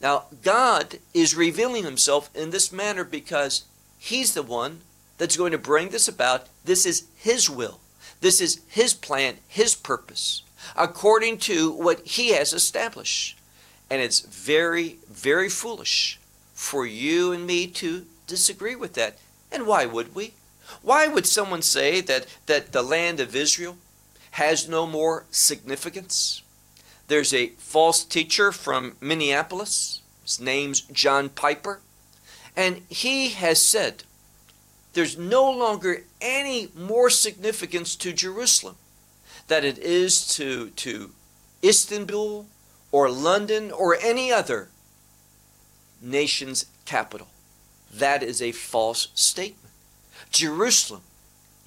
Now, 0.00 0.24
God 0.42 0.98
is 1.14 1.34
revealing 1.34 1.84
himself 1.84 2.30
in 2.34 2.50
this 2.50 2.70
manner 2.70 3.02
because 3.02 3.64
he's 3.98 4.34
the 4.34 4.42
one 4.42 4.82
that's 5.18 5.36
going 5.36 5.52
to 5.52 5.58
bring 5.58 5.88
this 5.88 6.06
about. 6.06 6.46
This 6.64 6.86
is 6.86 7.06
his 7.16 7.48
will. 7.48 7.80
This 8.20 8.40
is 8.40 8.60
his 8.68 8.94
plan, 8.94 9.36
his 9.48 9.74
purpose 9.74 10.42
according 10.76 11.38
to 11.38 11.70
what 11.72 12.06
he 12.06 12.32
has 12.32 12.52
established. 12.52 13.38
And 13.90 14.00
it's 14.00 14.20
very, 14.20 14.98
very 15.10 15.48
foolish 15.48 16.18
for 16.54 16.86
you 16.86 17.32
and 17.32 17.46
me 17.46 17.66
to 17.66 18.06
disagree 18.26 18.74
with 18.74 18.94
that. 18.94 19.18
And 19.50 19.66
why 19.66 19.86
would 19.86 20.14
we? 20.14 20.34
Why 20.80 21.08
would 21.08 21.26
someone 21.26 21.62
say 21.62 22.00
that, 22.00 22.26
that 22.46 22.72
the 22.72 22.82
land 22.82 23.20
of 23.20 23.36
Israel 23.36 23.76
has 24.32 24.68
no 24.68 24.86
more 24.86 25.24
significance? 25.30 26.42
There's 27.08 27.34
a 27.34 27.48
false 27.58 28.04
teacher 28.04 28.52
from 28.52 28.96
Minneapolis. 29.00 30.00
His 30.22 30.40
name's 30.40 30.80
John 30.80 31.28
Piper. 31.28 31.80
And 32.56 32.82
he 32.88 33.30
has 33.30 33.60
said 33.60 34.04
there's 34.92 35.18
no 35.18 35.50
longer 35.50 36.04
any 36.20 36.68
more 36.76 37.10
significance 37.10 37.96
to 37.96 38.12
Jerusalem 38.12 38.76
that 39.48 39.64
it 39.64 39.78
is 39.78 40.26
to, 40.36 40.70
to 40.70 41.10
Istanbul 41.62 42.46
or 42.90 43.10
London 43.10 43.70
or 43.70 43.96
any 43.96 44.32
other 44.32 44.68
nation's 46.00 46.66
capital. 46.84 47.28
That 47.92 48.22
is 48.22 48.40
a 48.40 48.52
false 48.52 49.08
statement. 49.14 49.72
Jerusalem 50.30 51.02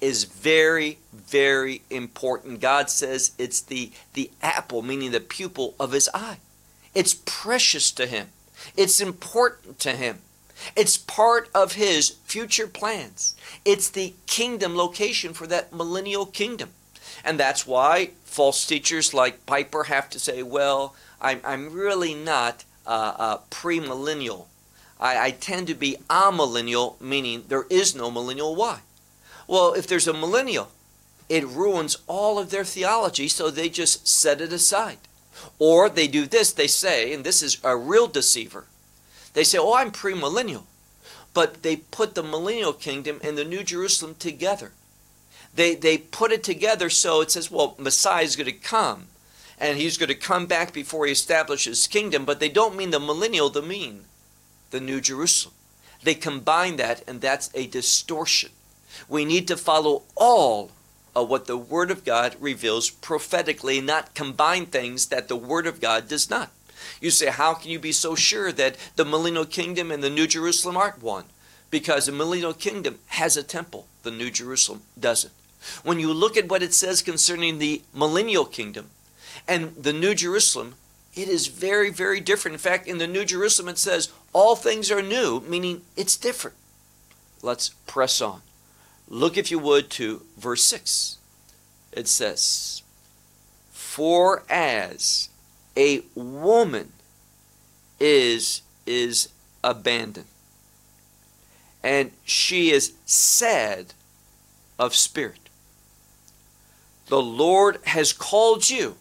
is 0.00 0.24
very, 0.24 0.98
very 1.12 1.82
important. 1.90 2.60
God 2.60 2.90
says 2.90 3.32
it's 3.38 3.60
the, 3.60 3.92
the 4.14 4.30
apple, 4.42 4.82
meaning 4.82 5.10
the 5.10 5.20
pupil 5.20 5.74
of 5.80 5.92
his 5.92 6.10
eye. 6.12 6.38
It's 6.94 7.14
precious 7.24 7.90
to 7.92 8.06
him. 8.06 8.28
It's 8.76 9.00
important 9.00 9.78
to 9.80 9.92
him. 9.92 10.18
It's 10.74 10.96
part 10.96 11.50
of 11.54 11.72
his 11.72 12.16
future 12.24 12.66
plans. 12.66 13.36
It's 13.64 13.90
the 13.90 14.14
kingdom 14.26 14.74
location 14.74 15.34
for 15.34 15.46
that 15.46 15.72
millennial 15.72 16.26
kingdom. 16.26 16.70
And 17.24 17.38
that's 17.38 17.66
why 17.66 18.10
false 18.24 18.66
teachers 18.66 19.12
like 19.12 19.46
Piper 19.46 19.84
have 19.84 20.08
to 20.10 20.18
say, 20.18 20.42
well, 20.42 20.94
I'm, 21.20 21.40
I'm 21.44 21.72
really 21.72 22.14
not 22.14 22.64
uh, 22.86 23.14
uh, 23.18 23.38
premillennial. 23.50 24.46
I, 24.98 25.26
I 25.26 25.30
tend 25.30 25.66
to 25.66 25.74
be 25.74 25.98
amillennial, 26.08 27.00
meaning 27.00 27.44
there 27.48 27.66
is 27.68 27.94
no 27.94 28.10
millennial. 28.10 28.54
Why? 28.54 28.80
Well, 29.46 29.74
if 29.74 29.86
there's 29.86 30.08
a 30.08 30.12
millennial, 30.12 30.70
it 31.28 31.46
ruins 31.46 31.98
all 32.06 32.38
of 32.38 32.50
their 32.50 32.64
theology, 32.64 33.28
so 33.28 33.50
they 33.50 33.68
just 33.68 34.06
set 34.06 34.40
it 34.40 34.52
aside. 34.52 34.98
Or 35.58 35.88
they 35.88 36.08
do 36.08 36.26
this, 36.26 36.52
they 36.52 36.66
say, 36.66 37.12
and 37.12 37.24
this 37.24 37.42
is 37.42 37.58
a 37.62 37.76
real 37.76 38.06
deceiver. 38.06 38.66
They 39.34 39.44
say, 39.44 39.58
Oh, 39.58 39.74
I'm 39.74 39.90
premillennial. 39.90 40.64
But 41.34 41.62
they 41.62 41.76
put 41.76 42.14
the 42.14 42.22
millennial 42.22 42.72
kingdom 42.72 43.20
and 43.22 43.36
the 43.36 43.44
New 43.44 43.62
Jerusalem 43.62 44.14
together. 44.18 44.72
They, 45.54 45.74
they 45.74 45.98
put 45.98 46.32
it 46.32 46.44
together 46.44 46.90
so 46.90 47.22
it 47.22 47.30
says, 47.30 47.50
well, 47.50 47.74
Messiah 47.78 48.22
is 48.22 48.36
going 48.36 48.46
to 48.46 48.52
come 48.52 49.08
and 49.58 49.78
he's 49.78 49.96
going 49.96 50.08
to 50.08 50.14
come 50.14 50.46
back 50.46 50.72
before 50.72 51.06
he 51.06 51.12
establishes 51.12 51.78
his 51.78 51.86
kingdom, 51.86 52.26
but 52.26 52.40
they 52.40 52.50
don't 52.50 52.76
mean 52.76 52.90
the 52.90 53.00
millennial, 53.00 53.48
they 53.48 53.62
mean 53.62 54.04
the 54.70 54.80
New 54.80 55.00
Jerusalem. 55.00 55.54
They 56.02 56.14
combine 56.14 56.76
that, 56.76 57.02
and 57.08 57.22
that's 57.22 57.50
a 57.54 57.66
distortion. 57.66 58.50
We 59.08 59.24
need 59.24 59.48
to 59.48 59.56
follow 59.56 60.02
all 60.14 60.70
of 61.14 61.28
what 61.28 61.46
the 61.46 61.56
Word 61.56 61.90
of 61.90 62.04
God 62.04 62.36
reveals 62.40 62.90
prophetically, 62.90 63.80
not 63.80 64.14
combine 64.14 64.66
things 64.66 65.06
that 65.06 65.28
the 65.28 65.36
Word 65.36 65.66
of 65.66 65.80
God 65.80 66.08
does 66.08 66.28
not. 66.28 66.50
You 67.00 67.10
say, 67.10 67.26
how 67.26 67.54
can 67.54 67.70
you 67.70 67.78
be 67.78 67.92
so 67.92 68.14
sure 68.14 68.52
that 68.52 68.76
the 68.96 69.04
millennial 69.04 69.46
kingdom 69.46 69.90
and 69.90 70.02
the 70.02 70.10
New 70.10 70.26
Jerusalem 70.26 70.76
aren't 70.76 71.02
one? 71.02 71.24
Because 71.70 72.06
the 72.06 72.12
millennial 72.12 72.54
kingdom 72.54 72.98
has 73.06 73.36
a 73.36 73.42
temple, 73.42 73.86
the 74.02 74.10
New 74.10 74.30
Jerusalem 74.30 74.82
doesn't. 74.98 75.32
When 75.82 75.98
you 75.98 76.12
look 76.12 76.36
at 76.36 76.48
what 76.48 76.62
it 76.62 76.74
says 76.74 77.02
concerning 77.02 77.58
the 77.58 77.82
millennial 77.94 78.44
kingdom 78.44 78.90
and 79.48 79.74
the 79.74 79.92
New 79.92 80.14
Jerusalem, 80.14 80.74
it 81.14 81.28
is 81.28 81.46
very, 81.46 81.90
very 81.90 82.20
different. 82.20 82.54
In 82.54 82.58
fact, 82.58 82.86
in 82.86 82.98
the 82.98 83.06
New 83.06 83.24
Jerusalem, 83.24 83.70
it 83.70 83.78
says 83.78 84.12
all 84.32 84.54
things 84.54 84.90
are 84.90 85.02
new, 85.02 85.40
meaning 85.40 85.80
it's 85.96 86.16
different. 86.16 86.56
Let's 87.42 87.70
press 87.86 88.20
on. 88.20 88.42
Look, 89.08 89.36
if 89.36 89.50
you 89.50 89.58
would, 89.58 89.90
to 89.90 90.22
verse 90.36 90.64
6. 90.64 91.18
It 91.92 92.08
says, 92.08 92.82
For 93.70 94.42
as 94.50 95.28
a 95.76 96.02
woman 96.14 96.92
is 97.98 98.62
is 98.86 99.30
abandoned 99.64 100.26
and 101.82 102.10
she 102.24 102.70
is 102.70 102.94
sad 103.04 103.94
of 104.78 104.94
spirit. 104.94 105.48
The 107.06 107.22
lord 107.22 107.78
has 107.84 108.12
called 108.12 108.68
you. 108.68 108.96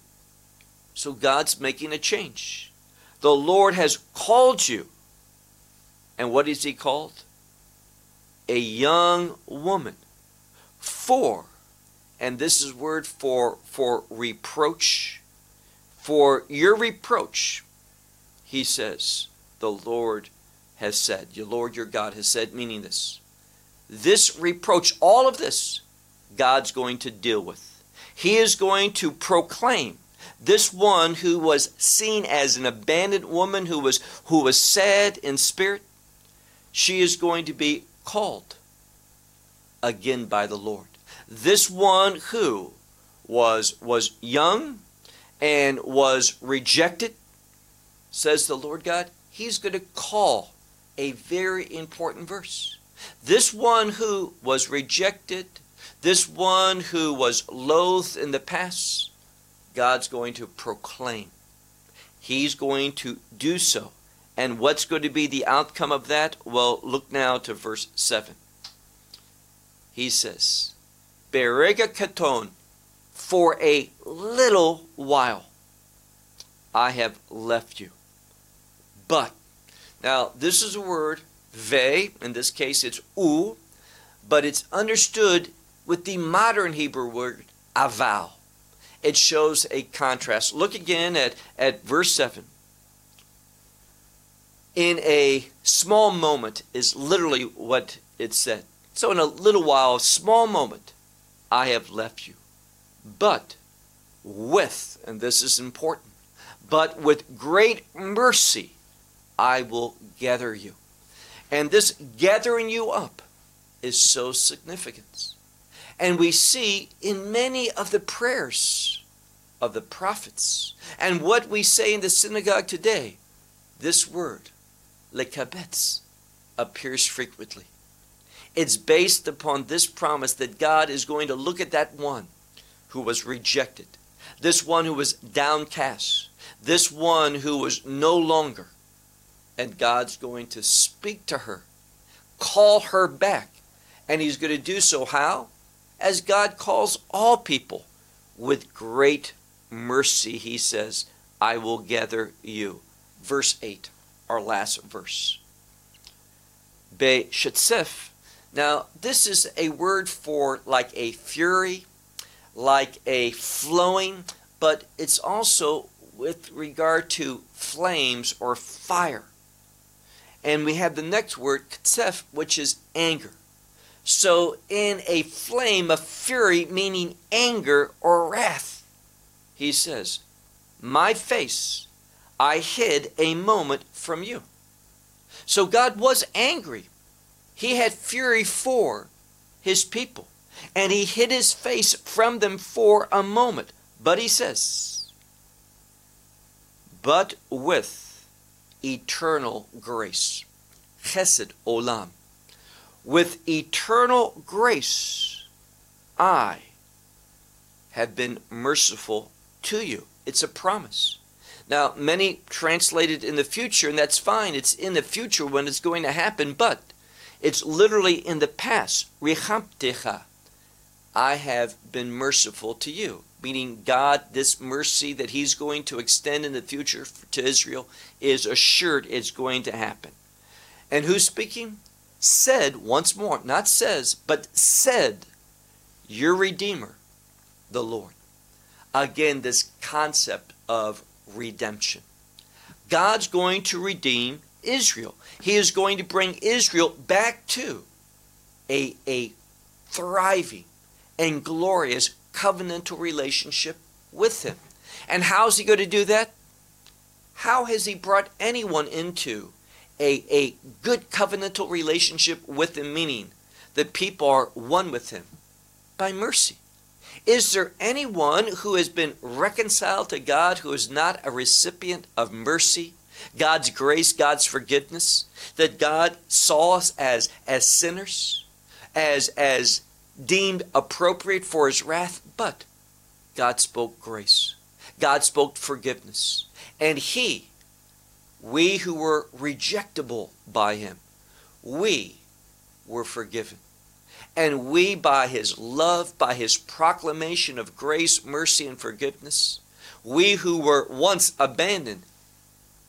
So 0.94 1.14
god's 1.14 1.60
making 1.60 1.92
a 1.92 1.98
change. 1.98 2.72
The 3.22 3.36
lord 3.36 3.74
has 3.74 3.98
called 4.14 4.68
you. 4.68 4.88
And 6.18 6.32
what 6.32 6.48
is 6.48 6.62
he 6.62 6.74
called 6.74 7.24
a 8.48 8.58
young 8.58 9.36
woman 9.46 9.96
for 10.80 11.46
and 12.20 12.40
this 12.40 12.62
is 12.62 12.74
word 12.74 13.06
for 13.06 13.58
for 13.66 14.04
reproach 14.10 15.22
for 16.06 16.44
your 16.48 16.76
reproach, 16.76 17.64
he 18.44 18.64
says, 18.64 19.26
the 19.58 19.72
Lord 19.72 20.30
has 20.76 20.96
said, 20.96 21.30
your 21.34 21.48
Lord 21.48 21.76
your 21.76 21.88
God 21.88 22.14
has 22.14 22.28
said, 22.28 22.54
meaning 22.54 22.84
this. 22.84 23.20
This 23.90 24.38
reproach, 24.38 24.94
all 25.00 25.28
of 25.28 25.40
this, 25.40 25.82
God's 26.38 26.72
going 26.72 27.00
to 27.00 27.10
deal 27.10 27.42
with. 27.42 27.84
He 28.14 28.36
is 28.36 28.54
going 28.54 28.94
to 28.94 29.10
proclaim 29.10 29.98
this 30.40 30.72
one 30.72 31.16
who 31.16 31.40
was 31.40 31.74
seen 31.80 32.24
as 32.24 32.56
an 32.56 32.68
abandoned 32.68 33.26
woman 33.26 33.66
who 33.66 33.80
was 33.80 34.00
who 34.26 34.44
was 34.44 34.60
sad 34.60 35.18
in 35.18 35.38
spirit 35.38 35.82
she 36.72 37.02
is 37.02 37.16
going 37.16 37.46
to 37.46 37.54
be 37.54 37.84
called 38.06 38.56
again 39.84 40.26
by 40.26 40.48
the 40.48 40.58
lord 40.58 40.88
this 41.28 41.70
one 41.70 42.18
who 42.32 42.74
was 43.28 43.82
was 43.82 44.12
young 44.22 44.80
and 45.42 45.80
was 45.84 46.36
rejected, 46.42 47.14
says 48.12 48.48
the 48.48 48.56
Lord 48.56 48.84
God, 48.84 49.10
He's 49.30 49.58
going 49.58 49.74
to 49.74 49.86
call 49.94 50.54
a 50.98 51.12
very 51.12 51.74
important 51.74 52.28
verse. 52.28 52.78
This 53.24 53.54
one 53.54 53.90
who 53.90 54.34
was 54.42 54.70
rejected, 54.70 55.48
this 56.02 56.28
one 56.28 56.80
who 56.80 57.14
was 57.14 57.44
loathed 57.50 58.16
in 58.16 58.32
the 58.32 58.40
past, 58.40 59.12
God's 59.74 60.08
going 60.08 60.34
to 60.36 60.48
proclaim. 60.48 61.32
He's 62.20 62.56
going 62.56 62.94
to 62.94 63.18
do 63.38 63.58
so. 63.58 63.92
And 64.38 64.60
what's 64.60 64.86
going 64.86 65.02
to 65.02 65.10
be 65.10 65.28
the 65.28 65.46
outcome 65.46 65.92
of 65.92 66.08
that? 66.08 66.36
Well, 66.44 66.80
look 66.84 67.12
now 67.12 67.38
to 67.40 67.54
verse 67.54 67.88
7. 67.96 68.36
He 69.94 70.10
says, 70.10 70.74
Berega 71.32 71.94
katon 71.94 72.50
for 73.14 73.58
a 73.62 73.90
little 74.06 74.86
while 74.96 75.46
I 76.74 76.92
have 76.92 77.18
left 77.30 77.80
you. 77.80 77.92
But, 79.08 79.32
now 80.04 80.32
this 80.38 80.62
is 80.62 80.76
a 80.76 80.82
word, 80.82 81.22
ve, 81.54 82.12
in 82.22 82.34
this 82.34 82.52
case 82.52 82.84
it's 82.84 83.00
u, 83.18 83.56
but 84.28 84.44
it's 84.44 84.66
understood 84.72 85.50
with 85.86 86.04
the 86.04 86.18
modern 86.18 86.74
Hebrew 86.74 87.08
word 87.08 87.46
aval. 87.76 88.32
It 89.02 89.16
shows 89.16 89.66
a 89.72 89.84
contrast. 89.84 90.54
Look 90.54 90.76
again 90.76 91.16
at, 91.16 91.36
at 91.58 91.84
verse 91.84 92.12
7. 92.12 92.44
In 94.76 95.00
a 95.00 95.48
small 95.64 96.12
moment 96.12 96.64
is 96.74 96.96
literally 96.96 97.44
what 97.44 98.00
it 98.20 98.34
said. 98.34 98.64
So, 98.94 99.12
in 99.12 99.20
a 99.20 99.26
little 99.26 99.64
while, 99.64 99.96
a 99.96 100.00
small 100.00 100.48
moment, 100.48 100.94
I 101.52 101.68
have 101.68 101.90
left 101.90 102.28
you 102.28 102.36
but 103.20 103.56
with, 104.24 104.98
and 105.06 105.22
this 105.22 105.42
is 105.42 105.60
important, 105.60 106.12
but 106.68 107.00
with 107.00 107.38
great 107.38 107.84
mercy 107.94 108.72
I 109.38 109.62
will 109.62 109.96
gather 110.20 110.56
you. 110.56 110.74
And 111.52 111.70
this 111.70 111.92
gathering 112.18 112.70
you 112.70 112.90
up 112.90 113.22
is 113.82 114.00
so 114.00 114.32
significant. 114.32 115.34
And 116.00 116.18
we 116.18 116.32
see 116.32 116.90
in 117.02 117.32
many 117.32 117.70
of 117.72 117.92
the 117.92 118.00
prayers 118.00 119.04
of 119.62 119.74
the 119.74 119.82
prophets 119.82 120.74
and 120.98 121.22
what 121.22 121.48
we 121.48 121.62
say 121.62 121.94
in 121.94 122.02
the 122.02 122.10
synagogue 122.10 122.68
today, 122.68 123.18
this 123.80 124.10
word, 124.10 124.50
lekabetz, 125.16 126.02
appears 126.58 127.06
frequently. 127.06 127.66
It's 128.56 128.78
based 128.78 129.28
upon 129.28 129.66
this 129.66 129.88
promise 129.88 130.34
that 130.34 130.60
God 130.60 130.90
is 130.90 131.06
going 131.06 131.28
to 131.28 131.36
look 131.36 131.60
at 131.60 131.72
that 131.72 131.94
one 131.94 132.28
who 132.90 133.02
was 133.02 133.26
rejected, 133.26 133.88
this 134.40 134.66
one 134.66 134.86
who 134.86 134.94
was 134.94 135.14
downcast, 135.14 136.30
this 136.62 136.92
one 136.92 137.36
who 137.36 137.58
was 137.58 137.86
no 137.86 138.18
longer. 138.18 138.68
And 139.58 139.78
God's 139.78 140.18
going 140.18 140.48
to 140.48 140.64
speak 140.64 141.26
to 141.28 141.40
her, 141.40 141.64
call 142.40 142.82
her 142.82 143.08
back. 143.08 143.50
And 144.08 144.22
He's 144.22 144.38
going 144.38 144.56
to 144.56 144.62
do 144.62 144.82
so 144.82 145.06
how? 145.06 145.48
As 146.00 146.22
God 146.22 146.58
calls 146.58 147.00
all 147.10 147.38
people 147.38 147.86
with 148.38 148.74
great 148.74 149.34
mercy, 149.70 150.38
He 150.38 150.58
says, 150.58 151.06
I 151.42 151.58
will 151.58 151.80
gather 151.80 152.32
you. 152.44 152.82
Verse 153.24 153.58
8, 153.62 153.90
our 154.30 154.42
last 154.42 154.82
verse. 154.84 155.40
Be 156.98 157.28
shetzef. 157.32 158.10
Now, 158.54 158.86
this 159.00 159.28
is 159.28 159.52
a 159.58 159.70
word 159.70 160.08
for 160.08 160.62
like 160.66 160.90
a 160.94 161.12
fury, 161.12 161.86
like 162.56 163.00
a 163.06 163.32
flowing, 163.32 164.24
but 164.60 164.86
it's 164.98 165.20
also 165.20 165.90
with 166.16 166.52
regard 166.52 167.10
to 167.12 167.42
flames 167.54 168.36
or 168.40 168.56
fire. 168.56 169.26
And 170.44 170.64
we 170.64 170.76
have 170.76 170.96
the 170.96 171.02
next 171.02 171.38
word, 171.38 171.70
katsef, 171.70 172.24
which 172.32 172.58
is 172.58 172.78
anger. 172.94 173.32
So, 174.04 174.58
in 174.70 175.02
a 175.08 175.24
flame 175.24 175.90
of 175.90 176.00
fury, 176.00 176.66
meaning 176.66 177.16
anger 177.32 177.92
or 178.00 178.30
wrath, 178.30 178.86
he 179.56 179.72
says, 179.72 180.20
My 180.80 181.16
face 181.16 181.88
I 182.40 182.60
hid 182.60 183.12
a 183.18 183.36
moment 183.36 183.84
from 183.92 184.24
you. 184.24 184.44
So, 185.46 185.66
God 185.66 186.00
was 186.00 186.26
angry. 186.34 186.86
He 187.54 187.76
had 187.76 187.94
fury 187.94 188.44
for 188.44 189.08
his 189.62 189.86
people, 189.86 190.28
and 190.76 190.92
he 190.92 191.06
hid 191.06 191.32
his 191.32 191.54
face 191.54 191.94
from 191.94 192.40
them 192.40 192.58
for 192.58 193.08
a 193.12 193.24
moment. 193.24 193.72
But 194.02 194.20
he 194.20 194.28
says, 194.28 195.12
But 197.02 197.36
with 197.50 198.28
eternal 198.84 199.68
grace, 199.80 200.44
chesed 201.04 201.52
olam 201.66 202.10
with 203.06 203.48
eternal 203.48 204.42
grace, 204.46 205.46
I 206.18 206.58
have 207.92 208.16
been 208.16 208.40
merciful 208.50 209.32
to 209.62 209.86
you. 209.86 210.08
It's 210.26 210.42
a 210.42 210.48
promise. 210.48 211.20
Now, 211.68 211.94
many 211.98 212.42
translate 212.50 213.10
it 213.10 213.24
in 213.24 213.36
the 213.36 213.44
future, 213.44 213.90
and 213.90 213.98
that's 213.98 214.18
fine. 214.18 214.54
It's 214.54 214.74
in 214.74 214.94
the 214.94 215.02
future 215.02 215.46
when 215.46 215.68
it's 215.68 215.80
going 215.80 216.04
to 216.04 216.12
happen, 216.12 216.54
but 216.54 216.82
it's 217.42 217.66
literally 217.66 218.16
in 218.16 218.40
the 218.40 218.48
past. 218.48 219.08
Richamtecha. 219.22 220.22
I 221.16 221.36
have 221.36 221.76
been 221.92 222.12
merciful 222.12 222.74
to 222.76 222.92
you. 222.92 223.24
Meaning, 223.42 223.84
God, 223.86 224.22
this 224.32 224.60
mercy 224.60 225.14
that 225.14 225.30
He's 225.32 225.54
going 225.54 225.84
to 225.86 226.00
extend 226.00 226.46
in 226.46 226.54
the 226.54 226.62
future 226.62 227.06
to 227.32 227.44
Israel 227.44 227.88
is 228.20 228.46
assured 228.46 229.08
it's 229.10 229.32
going 229.32 229.64
to 229.64 229.76
happen. 229.76 230.12
And 230.92 231.06
who's 231.06 231.26
speaking? 231.26 231.78
said 232.26 232.78
once 232.78 233.16
more, 233.16 233.40
not 233.44 233.68
says, 233.68 234.16
but 234.16 234.48
said, 234.58 235.26
your 236.08 236.36
Redeemer, 236.36 236.96
the 237.70 237.84
Lord. 237.84 238.14
Again, 238.94 239.42
this 239.42 239.72
concept 239.82 240.54
of 240.68 241.04
redemption. 241.34 242.02
God's 242.90 243.28
going 243.28 243.64
to 243.64 243.84
redeem 243.84 244.42
Israel. 244.64 245.16
He 245.42 245.56
is 245.56 245.72
going 245.72 245.98
to 245.98 246.04
bring 246.04 246.36
Israel 246.42 246.90
back 246.90 247.46
to 247.48 247.84
a, 248.70 248.96
a 249.08 249.32
thriving 249.88 250.66
and 251.18 251.44
glorious 251.44 252.16
covenantal 252.34 253.00
relationship 253.00 253.78
with 254.12 254.44
Him. 254.44 254.58
And 255.08 255.24
how's 255.24 255.58
He 255.58 255.64
going 255.64 255.80
to 255.80 255.86
do 255.86 256.06
that? 256.06 256.32
How 257.34 257.66
has 257.66 257.86
He 257.86 257.96
brought 257.96 258.30
anyone 258.40 258.88
into 258.88 259.54
a, 260.00 260.24
a 260.30 260.56
good 260.82 261.10
covenantal 261.10 261.70
relationship 261.70 262.48
with 262.48 262.78
him, 262.78 262.94
meaning 262.94 263.32
that 263.76 263.94
people 263.94 264.28
are 264.28 264.48
one 264.54 264.92
with 264.92 265.10
him 265.10 265.24
by 265.98 266.12
mercy. 266.12 266.58
Is 267.26 267.54
there 267.54 267.74
anyone 267.80 268.48
who 268.58 268.76
has 268.76 268.90
been 268.90 269.16
reconciled 269.22 270.10
to 270.10 270.20
God 270.20 270.60
who 270.60 270.74
is 270.74 270.90
not 270.90 271.20
a 271.24 271.32
recipient 271.32 272.06
of 272.16 272.32
mercy, 272.32 272.94
God's 273.38 273.70
grace, 273.70 274.14
God's 274.14 274.46
forgiveness? 274.46 275.26
That 275.56 275.80
God 275.80 276.18
saw 276.28 276.76
us 276.78 276.96
as, 276.98 277.30
as 277.48 277.68
sinners, 277.68 278.46
as, 278.94 279.30
as 279.30 279.82
deemed 280.24 280.64
appropriate 280.74 281.46
for 281.46 281.68
his 281.68 281.84
wrath, 281.84 282.22
but 282.38 282.66
God 283.36 283.60
spoke 283.60 284.00
grace. 284.00 284.56
God 285.00 285.24
spoke 285.24 285.58
forgiveness. 285.58 286.46
And 286.80 286.98
he 286.98 287.50
we 288.46 288.78
who 288.78 288.94
were 288.94 289.28
rejectable 289.36 290.30
by 290.48 290.76
him, 290.76 291.00
we 291.64 292.18
were 292.86 293.04
forgiven. 293.04 293.58
And 294.36 294.66
we, 294.66 294.96
by 294.96 295.28
his 295.28 295.58
love, 295.58 296.18
by 296.18 296.34
his 296.34 296.58
proclamation 296.58 297.58
of 297.58 297.78
grace, 297.78 298.26
mercy, 298.26 298.68
and 298.68 298.78
forgiveness, 298.78 299.62
we 300.04 300.34
who 300.34 300.58
were 300.58 300.88
once 300.90 301.34
abandoned, 301.40 302.04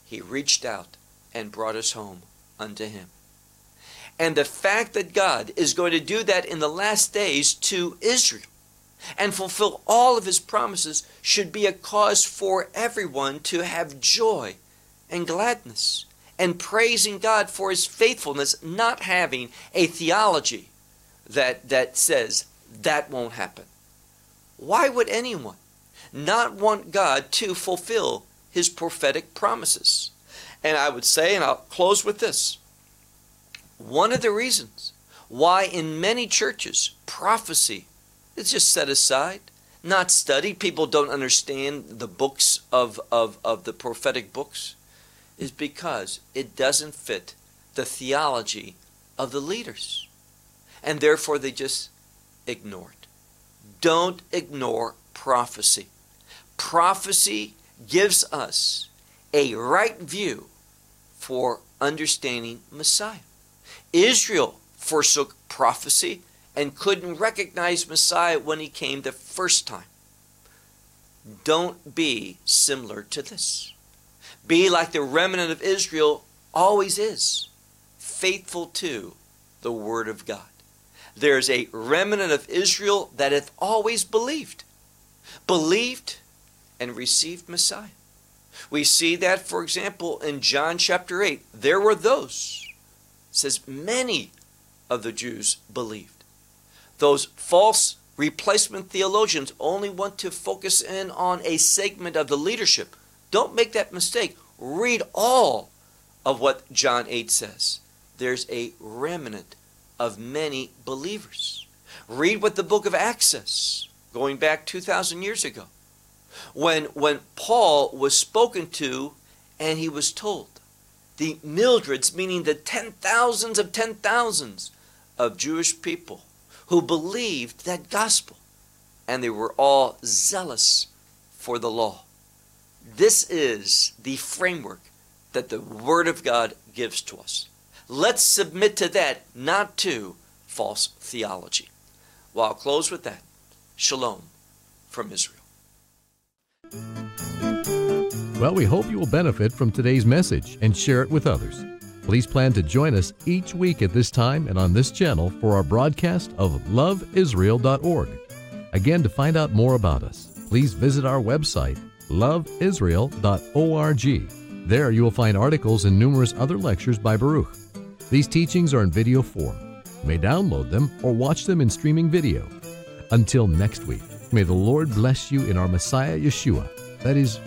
he 0.04 0.20
reached 0.20 0.64
out 0.64 0.96
and 1.32 1.52
brought 1.52 1.76
us 1.76 1.92
home 1.92 2.22
unto 2.59 2.87
him. 2.87 3.09
And 4.18 4.35
the 4.35 4.44
fact 4.44 4.94
that 4.94 5.12
God 5.12 5.52
is 5.56 5.74
going 5.74 5.92
to 5.92 6.00
do 6.00 6.22
that 6.24 6.44
in 6.44 6.59
the 6.59 6.68
last 6.68 7.12
days 7.12 7.54
to 7.54 7.96
Israel 8.00 8.42
and 9.18 9.35
fulfill 9.35 9.82
all 9.87 10.16
of 10.16 10.24
his 10.24 10.40
promises 10.40 11.06
should 11.20 11.52
be 11.52 11.66
a 11.66 11.72
cause 11.72 12.24
for 12.24 12.68
everyone 12.74 13.40
to 13.40 13.61
have 13.61 14.00
joy 14.00 14.56
and 15.11 15.26
gladness 15.26 16.06
and 16.38 16.59
praising 16.59 17.18
God 17.18 17.50
for 17.50 17.70
his 17.70 17.87
faithfulness, 17.87 18.62
not 18.62 19.00
having 19.00 19.50
a 19.74 19.87
theology 19.87 20.70
that, 21.29 21.69
that 21.69 21.97
says 21.97 22.47
that 22.83 23.11
won't 23.11 23.35
happen. 23.35 23.65
Why 24.57 24.89
would 24.89 25.09
anyone 25.09 25.57
not 26.12 26.55
want 26.55 26.91
God 26.93 27.31
to 27.33 27.55
fulfill 27.55 28.25
his 28.51 28.69
prophetic 28.69 29.35
promises? 29.35 30.11
And 30.65 30.77
I 30.77 30.89
would 30.89 31.05
say, 31.05 31.35
and 31.35 31.45
I'll 31.45 31.57
close 31.57 32.05
with 32.05 32.19
this 32.19 32.59
one 33.79 34.12
of 34.12 34.23
the 34.23 34.31
reasons 34.31 34.93
why 35.29 35.65
in 35.65 36.01
many 36.01 36.27
churches 36.27 36.93
prophecy 37.05 37.87
is 38.37 38.51
just 38.51 38.73
set 38.73 38.89
aside, 38.89 39.41
not 39.83 40.11
studied, 40.11 40.59
people 40.59 40.87
don't 40.87 41.11
understand 41.11 41.85
the 41.99 42.09
books 42.09 42.61
of, 42.73 43.01
of, 43.12 43.39
of 43.45 43.65
the 43.65 43.73
prophetic 43.73 44.33
books 44.33 44.77
is 45.39 45.51
because 45.51 46.21
it 46.35 46.57
doesn't 46.57 46.95
fit 46.95 47.35
the 47.75 47.85
theology 47.85 48.75
of 49.19 49.31
the 49.31 49.41
leaders. 49.41 50.09
And 50.83 51.01
therefore 51.01 51.39
they 51.39 51.53
just 51.53 51.91
ignore 52.47 52.93
it. 52.93 53.07
Don't 53.81 54.23
ignore 54.33 54.95
prophecy. 55.15 55.87
Prophecy 56.57 57.55
gives 57.89 58.25
us 58.33 58.89
a 59.35 59.55
right 59.55 59.99
view 59.99 60.47
for 61.19 61.61
understanding 61.81 62.61
Messiah. 62.71 63.19
Israel 63.93 64.61
forsook 64.77 65.35
prophecy 65.49 66.23
and 66.55 66.75
couldn't 66.75 67.17
recognize 67.17 67.89
Messiah 67.89 68.39
when 68.39 68.61
he 68.61 68.69
came 68.69 69.03
the 69.03 69.12
first 69.12 69.67
time. 69.67 69.85
Don't 71.45 71.95
be 71.95 72.39
similar 72.45 73.03
to 73.03 73.21
this. 73.21 73.73
Be 74.47 74.71
like 74.71 74.93
the 74.93 75.03
remnant 75.03 75.51
of 75.51 75.61
Israel 75.61 76.25
always 76.55 76.99
is, 76.99 77.49
faithful 77.99 78.67
to 78.67 79.15
the 79.62 79.73
Word 79.73 80.09
of 80.09 80.25
God. 80.25 80.56
There's 81.16 81.48
a 81.48 81.68
remnant 81.72 82.33
of 82.33 82.48
Israel 82.48 83.11
that 83.16 83.33
hath 83.33 83.50
always 83.59 84.05
believed, 84.05 84.64
believed 85.46 86.18
and 86.79 86.96
received 86.96 87.48
Messiah. 87.48 87.88
We 88.70 88.85
see 88.85 89.16
that, 89.16 89.46
for 89.46 89.62
example, 89.62 90.18
in 90.20 90.40
John 90.40 90.79
chapter 90.79 91.22
8. 91.22 91.44
There 91.55 91.81
were 91.81 91.94
those, 91.94 92.66
says 93.31 93.66
many 93.66 94.31
of 94.90 95.02
the 95.02 95.12
Jews 95.12 95.57
believed. 95.72 96.24
Those 96.98 97.26
false 97.37 97.96
replacement 98.16 98.90
theologians 98.90 99.52
only 99.61 99.90
want 99.90 100.18
to 100.18 100.31
focus 100.31 100.81
in 100.81 101.11
on 101.11 101.40
a 101.44 101.57
segment 101.57 102.16
of 102.16 102.29
the 102.29 102.37
leadership 102.37 102.96
don't 103.31 103.55
make 103.55 103.72
that 103.72 103.92
mistake. 103.92 104.37
Read 104.59 105.02
all 105.14 105.70
of 106.24 106.40
what 106.40 106.70
John 106.72 107.05
8 107.09 107.31
says. 107.31 107.81
There's 108.18 108.48
a 108.50 108.72
remnant 108.81 109.55
of 109.98 110.18
many 110.18 110.70
believers. 110.85 111.66
Read 112.09 112.42
what 112.42 112.56
the 112.56 112.62
book 112.62 112.87
of 112.87 112.94
Acts 112.94 113.26
says, 113.26 113.88
going 114.12 114.37
back 114.37 114.66
2,000 114.66 115.22
years 115.22 115.44
ago. 115.44 115.64
When, 116.54 116.85
when 116.87 117.20
Paul 117.35 117.90
was 117.96 118.18
spoken 118.18 118.68
to 118.70 119.14
and 119.59 119.78
he 119.78 119.88
was 119.88 120.12
told, 120.12 120.48
the 121.16 121.38
myriads, 121.42 122.14
meaning 122.14 122.42
the 122.42 122.54
ten 122.54 122.92
thousands 122.92 123.59
of 123.59 123.72
ten 123.72 123.94
thousands 123.94 124.70
of 125.18 125.38
Jewish 125.38 125.80
people 125.80 126.22
who 126.66 126.82
believed 126.82 127.64
that 127.64 127.90
gospel, 127.90 128.36
and 129.09 129.22
they 129.22 129.30
were 129.30 129.55
all 129.57 129.99
zealous 130.05 130.88
for 131.30 131.59
the 131.59 131.70
law. 131.70 132.03
This 132.97 133.28
is 133.30 133.92
the 134.03 134.16
framework 134.16 134.80
that 135.32 135.49
the 135.49 135.61
Word 135.61 136.09
of 136.09 136.22
God 136.22 136.55
gives 136.74 137.01
to 137.03 137.18
us. 137.18 137.49
Let's 137.89 138.22
submit 138.22 138.74
to 138.76 138.89
that, 138.89 139.22
not 139.32 139.76
to 139.78 140.16
false 140.49 140.89
theology. 140.99 141.68
Well, 142.34 142.47
I'll 142.47 142.55
close 142.55 142.91
with 142.91 143.05
that. 143.05 143.22
Shalom 143.76 144.22
from 144.89 145.12
Israel. 145.12 145.39
Well, 148.41 148.55
we 148.55 148.64
hope 148.64 148.91
you 148.91 148.99
will 148.99 149.07
benefit 149.07 149.53
from 149.53 149.70
today's 149.70 150.05
message 150.05 150.59
and 150.61 150.76
share 150.76 151.03
it 151.03 151.11
with 151.11 151.28
others. 151.28 151.64
Please 152.03 152.26
plan 152.26 152.53
to 152.55 152.62
join 152.62 152.95
us 152.95 153.12
each 153.24 153.55
week 153.55 153.82
at 153.82 153.93
this 153.93 154.11
time 154.11 154.49
and 154.49 154.59
on 154.59 154.72
this 154.72 154.91
channel 154.91 155.30
for 155.41 155.55
our 155.55 155.62
broadcast 155.62 156.32
of 156.39 156.61
loveisrael.org. 156.62 158.09
Again, 158.72 159.03
to 159.05 159.09
find 159.09 159.37
out 159.37 159.53
more 159.53 159.74
about 159.74 160.03
us, 160.03 160.26
please 160.49 160.74
visit 160.74 161.05
our 161.05 161.20
website 161.20 161.78
loveisrael.org. 162.09 164.68
There 164.68 164.91
you 164.91 165.05
will 165.05 165.12
find 165.12 165.37
articles 165.37 165.84
and 165.84 165.97
numerous 165.97 166.34
other 166.34 166.59
lectures 166.59 166.99
by 166.99 167.16
Baruch. 167.16 167.57
These 168.09 168.28
teachings 168.28 168.72
are 168.72 168.82
in 168.82 168.90
video 168.90 169.20
form. 169.20 169.57
may 170.04 170.16
download 170.16 170.70
them 170.70 170.90
or 171.02 171.12
watch 171.12 171.44
them 171.44 171.61
in 171.61 171.68
streaming 171.68 172.09
video. 172.09 172.48
Until 173.11 173.48
next 173.48 173.86
week, 173.86 174.02
may 174.32 174.44
the 174.44 174.52
Lord 174.52 174.94
bless 174.94 175.32
you 175.32 175.44
in 175.46 175.57
our 175.57 175.66
Messiah 175.66 176.16
Yeshua, 176.16 176.68
that 177.02 177.16
is, 177.16 177.40